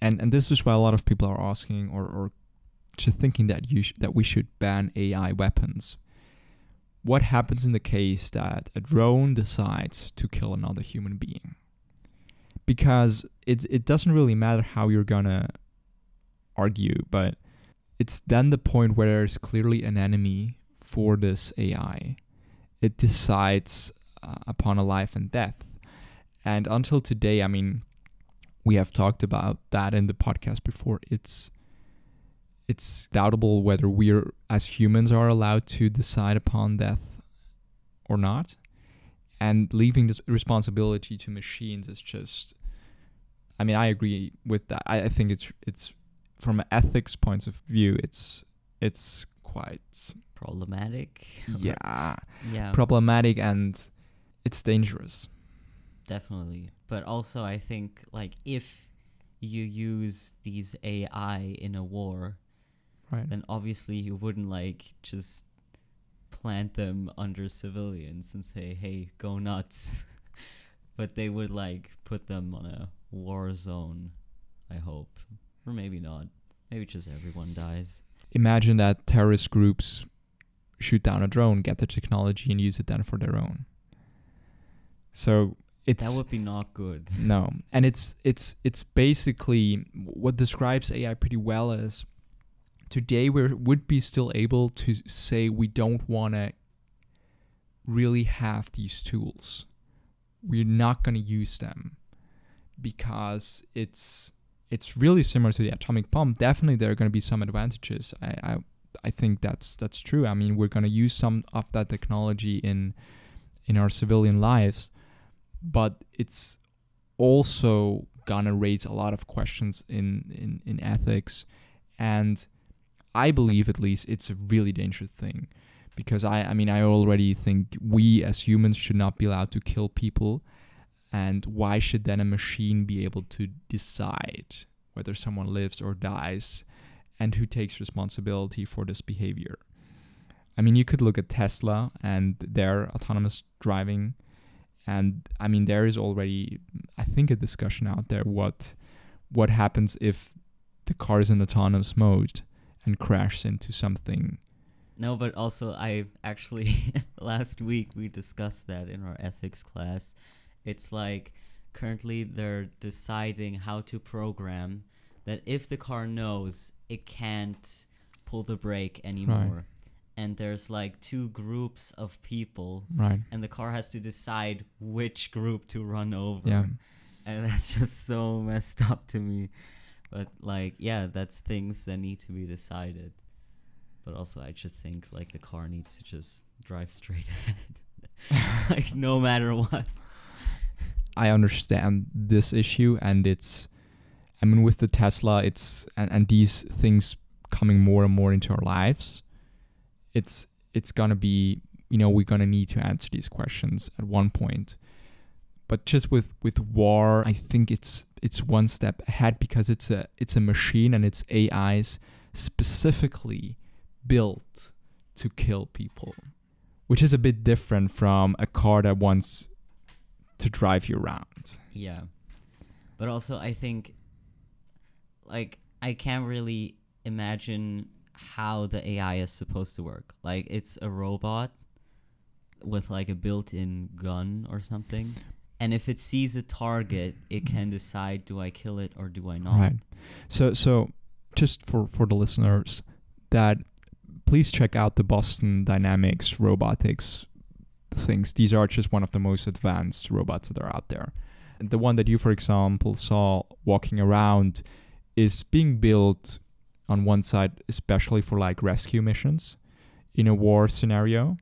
and 0.00 0.20
and 0.20 0.32
this 0.32 0.50
is 0.50 0.64
why 0.64 0.72
a 0.72 0.78
lot 0.78 0.94
of 0.94 1.04
people 1.04 1.28
are 1.28 1.40
asking 1.40 1.90
or 1.90 2.04
or 2.04 2.32
just 2.96 3.18
thinking 3.18 3.46
that 3.48 3.70
you 3.70 3.82
sh- 3.82 3.92
that 3.98 4.14
we 4.14 4.24
should 4.24 4.46
ban 4.58 4.92
AI 4.96 5.32
weapons. 5.32 5.98
What 7.02 7.22
happens 7.22 7.64
in 7.64 7.72
the 7.72 7.80
case 7.80 8.30
that 8.30 8.70
a 8.74 8.80
drone 8.80 9.34
decides 9.34 10.10
to 10.12 10.28
kill 10.28 10.52
another 10.52 10.82
human 10.82 11.16
being? 11.16 11.54
Because 12.66 13.24
it 13.46 13.64
it 13.70 13.84
doesn't 13.84 14.12
really 14.12 14.34
matter 14.34 14.62
how 14.62 14.88
you're 14.88 15.04
gonna 15.04 15.48
argue, 16.56 17.04
but 17.10 17.36
it's 17.98 18.20
then 18.20 18.50
the 18.50 18.58
point 18.58 18.96
where 18.96 19.06
there's 19.06 19.38
clearly 19.38 19.82
an 19.82 19.96
enemy 19.96 20.58
for 20.76 21.16
this 21.16 21.52
AI. 21.58 22.16
It 22.80 22.96
decides 22.96 23.92
uh, 24.22 24.36
upon 24.46 24.78
a 24.78 24.84
life 24.84 25.16
and 25.16 25.30
death. 25.30 25.64
And 26.44 26.66
until 26.66 27.00
today, 27.00 27.42
I 27.42 27.46
mean, 27.46 27.82
we 28.64 28.76
have 28.76 28.92
talked 28.92 29.22
about 29.22 29.58
that 29.70 29.94
in 29.94 30.06
the 30.06 30.14
podcast 30.14 30.62
before. 30.64 31.00
It's 31.10 31.50
it's 32.66 33.08
doubtable 33.14 33.62
whether 33.62 33.88
we're 33.88 34.34
as 34.50 34.78
humans 34.78 35.10
are 35.10 35.26
allowed 35.26 35.66
to 35.66 35.88
decide 35.88 36.36
upon 36.36 36.76
death 36.76 37.18
or 38.08 38.18
not. 38.18 38.56
And 39.40 39.72
leaving 39.72 40.06
this 40.08 40.20
responsibility 40.26 41.16
to 41.16 41.30
machines 41.30 41.88
is 41.88 42.02
just 42.02 42.54
I 43.60 43.64
mean, 43.64 43.76
I 43.76 43.86
agree 43.86 44.32
with 44.46 44.68
that. 44.68 44.82
I, 44.86 45.02
I 45.02 45.08
think 45.08 45.30
it's 45.30 45.52
it's 45.66 45.94
from 46.40 46.60
an 46.60 46.66
ethics 46.70 47.16
point 47.16 47.46
of 47.46 47.56
view, 47.66 47.96
it's 48.02 48.44
it's 48.80 49.26
quite 49.42 50.14
problematic. 50.34 51.26
Yeah. 51.58 52.16
yeah. 52.52 52.70
Problematic 52.72 53.38
and 53.38 53.90
it's 54.44 54.62
dangerous. 54.62 55.28
Definitely. 56.08 56.70
But 56.88 57.04
also 57.04 57.44
I 57.44 57.58
think 57.58 58.00
like 58.12 58.36
if 58.44 58.88
you 59.40 59.62
use 59.62 60.32
these 60.42 60.74
AI 60.82 61.54
in 61.58 61.74
a 61.74 61.84
war, 61.84 62.38
right. 63.10 63.28
then 63.28 63.44
obviously 63.48 63.96
you 63.96 64.16
wouldn't 64.16 64.48
like 64.48 64.82
just 65.02 65.44
plant 66.30 66.74
them 66.74 67.10
under 67.16 67.48
civilians 67.48 68.34
and 68.34 68.44
say, 68.44 68.74
"Hey, 68.74 69.10
go 69.18 69.38
nuts." 69.38 70.06
but 70.96 71.14
they 71.14 71.28
would 71.28 71.50
like 71.50 71.90
put 72.04 72.26
them 72.26 72.54
on 72.54 72.64
a 72.64 72.88
war 73.10 73.54
zone, 73.54 74.12
I 74.70 74.76
hope. 74.76 75.18
Or 75.66 75.74
maybe 75.74 76.00
not. 76.00 76.26
Maybe 76.70 76.86
just 76.86 77.06
everyone 77.06 77.52
dies. 77.54 78.02
Imagine 78.32 78.78
that 78.78 79.06
terrorist 79.06 79.50
groups 79.50 80.06
shoot 80.80 81.02
down 81.02 81.22
a 81.22 81.28
drone, 81.28 81.60
get 81.60 81.78
the 81.78 81.86
technology, 81.86 82.50
and 82.50 82.60
use 82.60 82.80
it 82.80 82.86
then 82.86 83.02
for 83.02 83.18
their 83.18 83.36
own. 83.36 83.66
So 85.12 85.56
it's 85.88 86.04
that 86.04 86.16
would 86.18 86.28
be 86.30 86.38
not 86.38 86.74
good. 86.74 87.08
No, 87.18 87.50
and 87.72 87.86
it's 87.86 88.14
it's 88.22 88.56
it's 88.62 88.82
basically 88.82 89.86
what 90.04 90.36
describes 90.36 90.92
AI 90.92 91.14
pretty 91.14 91.36
well 91.36 91.72
is 91.72 92.04
today 92.90 93.30
we 93.30 93.52
would 93.54 93.86
be 93.86 94.00
still 94.00 94.30
able 94.34 94.68
to 94.68 94.94
say 95.06 95.48
we 95.48 95.66
don't 95.66 96.08
want 96.08 96.34
to 96.34 96.52
really 97.86 98.24
have 98.24 98.70
these 98.72 99.02
tools. 99.02 99.66
We're 100.46 100.64
not 100.64 101.02
going 101.02 101.14
to 101.14 101.20
use 101.20 101.56
them 101.58 101.96
because 102.80 103.64
it's 103.74 104.32
it's 104.70 104.96
really 104.96 105.22
similar 105.22 105.52
to 105.52 105.62
the 105.62 105.70
atomic 105.70 106.10
bomb. 106.10 106.34
Definitely, 106.34 106.76
there 106.76 106.90
are 106.90 106.94
going 106.94 107.10
to 107.10 107.18
be 107.20 107.20
some 107.20 107.42
advantages. 107.42 108.12
I, 108.20 108.26
I 108.42 108.56
I 109.04 109.10
think 109.10 109.40
that's 109.40 109.74
that's 109.76 110.00
true. 110.00 110.26
I 110.26 110.34
mean, 110.34 110.56
we're 110.56 110.68
going 110.68 110.84
to 110.84 110.90
use 110.90 111.14
some 111.14 111.44
of 111.52 111.72
that 111.72 111.88
technology 111.88 112.58
in 112.58 112.94
in 113.66 113.76
our 113.76 113.88
civilian 113.88 114.40
lives, 114.40 114.90
but 115.62 116.04
it's 116.14 116.58
also 117.16 118.06
gonna 118.26 118.54
raise 118.54 118.84
a 118.84 118.92
lot 118.92 119.12
of 119.12 119.26
questions 119.26 119.84
in 119.88 120.30
in 120.30 120.62
in 120.64 120.82
ethics, 120.82 121.46
and 121.98 122.46
I 123.14 123.30
believe 123.30 123.68
at 123.68 123.80
least 123.80 124.08
it's 124.08 124.30
a 124.30 124.34
really 124.34 124.72
dangerous 124.72 125.10
thing, 125.10 125.48
because 125.96 126.24
I 126.24 126.42
I 126.42 126.54
mean 126.54 126.68
I 126.68 126.82
already 126.82 127.34
think 127.34 127.76
we 127.80 128.22
as 128.22 128.46
humans 128.46 128.76
should 128.76 128.96
not 128.96 129.18
be 129.18 129.26
allowed 129.26 129.50
to 129.52 129.60
kill 129.60 129.88
people 129.88 130.42
and 131.12 131.46
why 131.46 131.78
should 131.78 132.04
then 132.04 132.20
a 132.20 132.24
machine 132.24 132.84
be 132.84 133.04
able 133.04 133.22
to 133.22 133.48
decide 133.68 134.54
whether 134.92 135.14
someone 135.14 135.46
lives 135.46 135.80
or 135.80 135.94
dies 135.94 136.64
and 137.18 137.34
who 137.34 137.46
takes 137.46 137.80
responsibility 137.80 138.64
for 138.64 138.84
this 138.84 139.00
behavior? 139.00 139.58
I 140.56 140.60
mean, 140.60 140.76
you 140.76 140.84
could 140.84 141.00
look 141.00 141.18
at 141.18 141.28
Tesla 141.28 141.92
and 142.02 142.36
their 142.40 142.90
autonomous 142.90 143.42
driving. 143.60 144.14
And 144.88 145.28
I 145.38 145.48
mean, 145.48 145.66
there 145.66 145.84
is 145.84 145.98
already, 145.98 146.60
I 146.96 147.04
think, 147.04 147.30
a 147.30 147.36
discussion 147.36 147.86
out 147.86 148.08
there 148.08 148.22
what 148.22 148.74
what 149.30 149.50
happens 149.50 149.98
if 150.00 150.32
the 150.86 150.94
car 150.94 151.20
is 151.20 151.28
in 151.28 151.42
autonomous 151.42 151.94
mode 151.94 152.40
and 152.86 152.98
crashes 152.98 153.44
into 153.44 153.70
something. 153.70 154.38
No, 154.96 155.14
but 155.14 155.34
also 155.34 155.72
I 155.74 156.06
actually 156.24 156.74
last 157.20 157.60
week 157.60 157.90
we 157.94 158.08
discussed 158.08 158.66
that 158.68 158.88
in 158.88 159.04
our 159.04 159.16
ethics 159.20 159.62
class 159.62 160.14
it's 160.64 160.90
like 160.90 161.32
currently 161.74 162.24
they're 162.24 162.70
deciding 162.80 163.56
how 163.56 163.82
to 163.82 164.00
program 164.00 164.84
that 165.26 165.42
if 165.44 165.68
the 165.68 165.76
car 165.76 166.06
knows 166.06 166.72
it 166.88 167.04
can't 167.04 167.86
pull 168.24 168.42
the 168.42 168.56
brake 168.56 169.02
anymore. 169.04 169.52
Right. 169.56 169.64
And 170.18 170.36
there's 170.36 170.68
like 170.68 170.98
two 171.00 171.28
groups 171.28 171.92
of 171.92 172.20
people, 172.22 172.82
right? 172.96 173.20
And 173.30 173.40
the 173.40 173.46
car 173.46 173.70
has 173.70 173.88
to 173.90 174.00
decide 174.00 174.64
which 174.80 175.30
group 175.30 175.68
to 175.68 175.84
run 175.84 176.12
over. 176.12 176.48
Yeah. 176.48 176.64
And 177.24 177.44
that's 177.48 177.78
just 177.78 178.04
so 178.04 178.40
messed 178.40 178.82
up 178.90 179.06
to 179.08 179.20
me. 179.20 179.50
But 180.10 180.26
like, 180.40 180.74
yeah, 180.78 181.06
that's 181.06 181.38
things 181.38 181.84
that 181.84 181.98
need 181.98 182.18
to 182.20 182.32
be 182.32 182.46
decided. 182.46 183.12
But 184.04 184.14
also, 184.16 184.40
I 184.40 184.50
just 184.50 184.74
think 184.74 185.06
like 185.12 185.30
the 185.30 185.38
car 185.38 185.68
needs 185.68 185.96
to 185.98 186.02
just 186.02 186.46
drive 186.64 186.90
straight 186.90 187.28
ahead, 188.30 188.70
like 188.70 188.96
no 188.96 189.20
matter 189.20 189.54
what. 189.54 189.88
I 191.16 191.30
understand 191.30 192.06
this 192.12 192.52
issue 192.52 192.98
and 193.00 193.24
it's 193.24 193.68
I 194.42 194.46
mean 194.46 194.62
with 194.62 194.78
the 194.78 194.86
Tesla 194.88 195.42
it's 195.42 195.86
and, 195.96 196.10
and 196.12 196.28
these 196.28 196.62
things 196.62 197.16
coming 197.50 197.80
more 197.80 198.04
and 198.04 198.14
more 198.14 198.32
into 198.32 198.52
our 198.52 198.62
lives 198.62 199.22
it's 200.14 200.46
it's 200.74 200.92
gonna 200.92 201.16
be 201.16 201.60
you 201.88 201.98
know 201.98 202.08
we're 202.08 202.24
gonna 202.24 202.46
need 202.46 202.68
to 202.68 202.80
answer 202.80 203.08
these 203.10 203.28
questions 203.28 203.90
at 203.98 204.04
one 204.04 204.30
point 204.30 204.76
but 205.66 205.84
just 205.84 206.10
with 206.10 206.34
with 206.42 206.60
war 206.60 207.22
I 207.26 207.32
think 207.32 207.70
it's 207.70 208.06
it's 208.22 208.42
one 208.42 208.68
step 208.68 209.02
ahead 209.06 209.38
because 209.38 209.68
it's 209.68 209.90
a 209.90 210.06
it's 210.16 210.36
a 210.36 210.40
machine 210.40 210.94
and 210.94 211.04
it's 211.04 211.24
AIs 211.32 211.98
specifically 212.32 213.56
built 214.06 214.72
to 215.16 215.28
kill 215.30 215.66
people 215.66 216.14
which 216.88 217.02
is 217.02 217.14
a 217.14 217.18
bit 217.18 217.44
different 217.44 217.90
from 217.90 218.34
a 218.38 218.46
car 218.46 218.82
that 218.82 218.96
wants 218.96 219.48
to 220.38 220.50
drive 220.50 220.88
you 220.88 220.96
around. 220.96 221.58
Yeah. 221.72 222.00
But 222.96 223.08
also 223.08 223.38
I 223.38 223.52
think 223.52 223.94
like 225.24 225.58
I 225.80 225.92
can't 225.92 226.26
really 226.26 226.74
imagine 227.04 227.88
how 228.18 228.66
the 228.66 228.86
AI 228.88 229.16
is 229.16 229.30
supposed 229.30 229.76
to 229.76 229.82
work. 229.82 230.14
Like 230.22 230.46
it's 230.50 230.78
a 230.82 230.90
robot 230.90 231.52
with 232.62 232.90
like 232.90 233.08
a 233.08 233.14
built-in 233.14 233.90
gun 233.96 234.46
or 234.50 234.60
something. 234.60 235.14
And 235.60 235.74
if 235.74 235.88
it 235.88 235.98
sees 235.98 236.36
a 236.36 236.42
target, 236.42 237.16
it 237.30 237.46
can 237.46 237.70
decide 237.70 238.24
do 238.24 238.40
I 238.40 238.50
kill 238.50 238.78
it 238.78 238.92
or 238.96 239.08
do 239.08 239.30
I 239.30 239.38
not. 239.38 239.58
Right. 239.58 239.76
So 240.28 240.52
so 240.52 240.90
just 241.34 241.64
for 241.66 241.86
for 241.86 242.06
the 242.06 242.14
listeners 242.14 242.82
that 243.30 243.58
please 244.26 244.52
check 244.52 244.76
out 244.76 244.96
the 244.96 245.04
Boston 245.04 245.64
Dynamics 245.64 246.38
robotics 246.38 247.26
things. 247.90 248.32
These 248.32 248.52
are 248.52 248.66
just 248.66 248.92
one 248.92 249.02
of 249.02 249.12
the 249.12 249.18
most 249.18 249.46
advanced 249.46 250.10
robots 250.10 250.48
that 250.48 250.62
are 250.62 250.74
out 250.74 250.88
there. 250.88 251.12
And 251.58 251.70
the 251.70 251.78
one 251.78 251.96
that 251.96 252.08
you, 252.08 252.18
for 252.18 252.30
example, 252.30 252.94
saw 252.94 253.42
walking 253.64 253.98
around 253.98 254.62
is 255.16 255.42
being 255.42 255.78
built 255.78 256.38
on 256.88 257.04
one 257.04 257.22
side, 257.22 257.62
especially 257.68 258.20
for 258.20 258.38
like 258.38 258.62
rescue 258.62 259.02
missions 259.02 259.56
in 260.14 260.26
a 260.26 260.34
war 260.34 260.68
scenario 260.68 261.36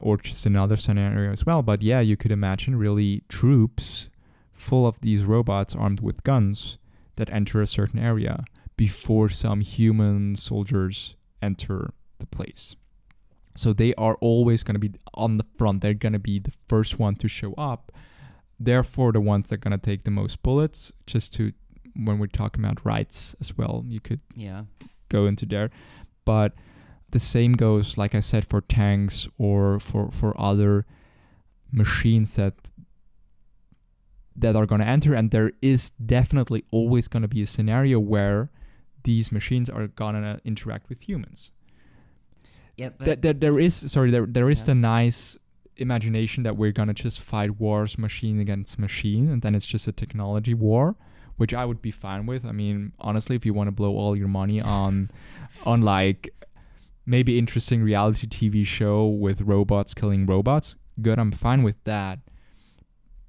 or 0.00 0.16
just 0.16 0.46
another 0.46 0.76
scenario 0.76 1.30
as 1.30 1.44
well. 1.44 1.62
But 1.62 1.82
yeah, 1.82 2.00
you 2.00 2.16
could 2.16 2.32
imagine 2.32 2.76
really 2.76 3.22
troops 3.28 4.10
full 4.52 4.86
of 4.86 5.00
these 5.00 5.24
robots 5.24 5.74
armed 5.74 6.00
with 6.00 6.24
guns 6.24 6.78
that 7.16 7.30
enter 7.30 7.60
a 7.60 7.66
certain 7.66 7.98
area 7.98 8.44
before 8.76 9.28
some 9.28 9.60
human 9.60 10.34
soldiers 10.34 11.16
enter 11.42 11.92
the 12.18 12.26
place. 12.26 12.76
So 13.56 13.72
they 13.72 13.94
are 13.94 14.16
always 14.20 14.62
going 14.62 14.80
to 14.80 14.88
be 14.88 14.92
on 15.12 15.36
the 15.36 15.46
front. 15.58 15.82
They're 15.82 15.92
going 15.92 16.14
to 16.14 16.18
be 16.18 16.38
the 16.38 16.54
first 16.68 16.98
one 16.98 17.14
to 17.16 17.28
show 17.28 17.52
up. 17.54 17.92
Therefore, 18.58 19.12
the 19.12 19.20
ones 19.20 19.48
that 19.48 19.56
are 19.56 19.68
going 19.68 19.78
to 19.78 19.84
take 19.84 20.04
the 20.04 20.10
most 20.10 20.42
bullets, 20.42 20.92
just 21.06 21.34
to 21.34 21.52
when 21.94 22.18
we're 22.18 22.26
talking 22.26 22.64
about 22.64 22.84
rights 22.84 23.34
as 23.40 23.56
well. 23.56 23.84
You 23.86 24.00
could 24.00 24.20
Yeah. 24.36 24.64
go 25.08 25.26
into 25.26 25.46
there. 25.46 25.70
But 26.24 26.54
the 27.10 27.18
same 27.18 27.52
goes, 27.54 27.98
like 27.98 28.14
I 28.14 28.20
said, 28.20 28.44
for 28.44 28.60
tanks 28.60 29.28
or 29.38 29.80
for, 29.80 30.10
for 30.10 30.38
other 30.40 30.86
machines 31.72 32.36
that 32.36 32.70
that 34.36 34.56
are 34.56 34.66
going 34.66 34.80
to 34.80 34.86
enter. 34.86 35.12
And 35.14 35.30
there 35.30 35.52
is 35.60 35.90
definitely 35.90 36.64
always 36.70 37.08
going 37.08 37.22
to 37.22 37.28
be 37.28 37.42
a 37.42 37.46
scenario 37.46 37.98
where 37.98 38.50
these 39.04 39.30
machines 39.32 39.68
are 39.68 39.86
going 39.88 40.14
to 40.14 40.40
interact 40.44 40.88
with 40.88 41.02
humans. 41.08 41.52
Yeah, 42.76 42.90
but 42.90 43.04
That, 43.06 43.22
that 43.22 43.40
there 43.40 43.58
is 43.58 43.74
sorry 43.92 44.10
there 44.10 44.24
there 44.26 44.48
is 44.48 44.60
Yeah. 44.60 44.66
the 44.66 44.74
nice 44.76 45.36
imagination 45.76 46.42
that 46.44 46.56
we're 46.56 46.72
gonna 46.72 46.92
just 46.94 47.20
fight 47.20 47.58
wars 47.58 47.96
machine 47.98 48.38
against 48.38 48.78
machine 48.78 49.28
and 49.30 49.40
then 49.42 49.54
it's 49.54 49.66
just 49.66 49.88
a 49.88 49.92
technology 49.92 50.52
war 50.54 50.94
which 51.40 51.54
I 51.54 51.64
would 51.64 51.80
be 51.80 51.90
fine 51.90 52.26
with. 52.26 52.44
I 52.44 52.52
mean, 52.52 52.92
honestly, 53.00 53.34
if 53.34 53.46
you 53.46 53.54
want 53.54 53.68
to 53.68 53.72
blow 53.72 53.96
all 53.96 54.14
your 54.14 54.28
money 54.28 54.60
on 54.60 55.08
on 55.64 55.80
like 55.80 56.28
maybe 57.06 57.38
interesting 57.38 57.82
reality 57.82 58.26
TV 58.26 58.66
show 58.66 59.06
with 59.06 59.40
robots 59.40 59.94
killing 59.94 60.26
robots, 60.26 60.76
good, 61.00 61.18
I'm 61.18 61.32
fine 61.32 61.62
with 61.62 61.82
that. 61.84 62.18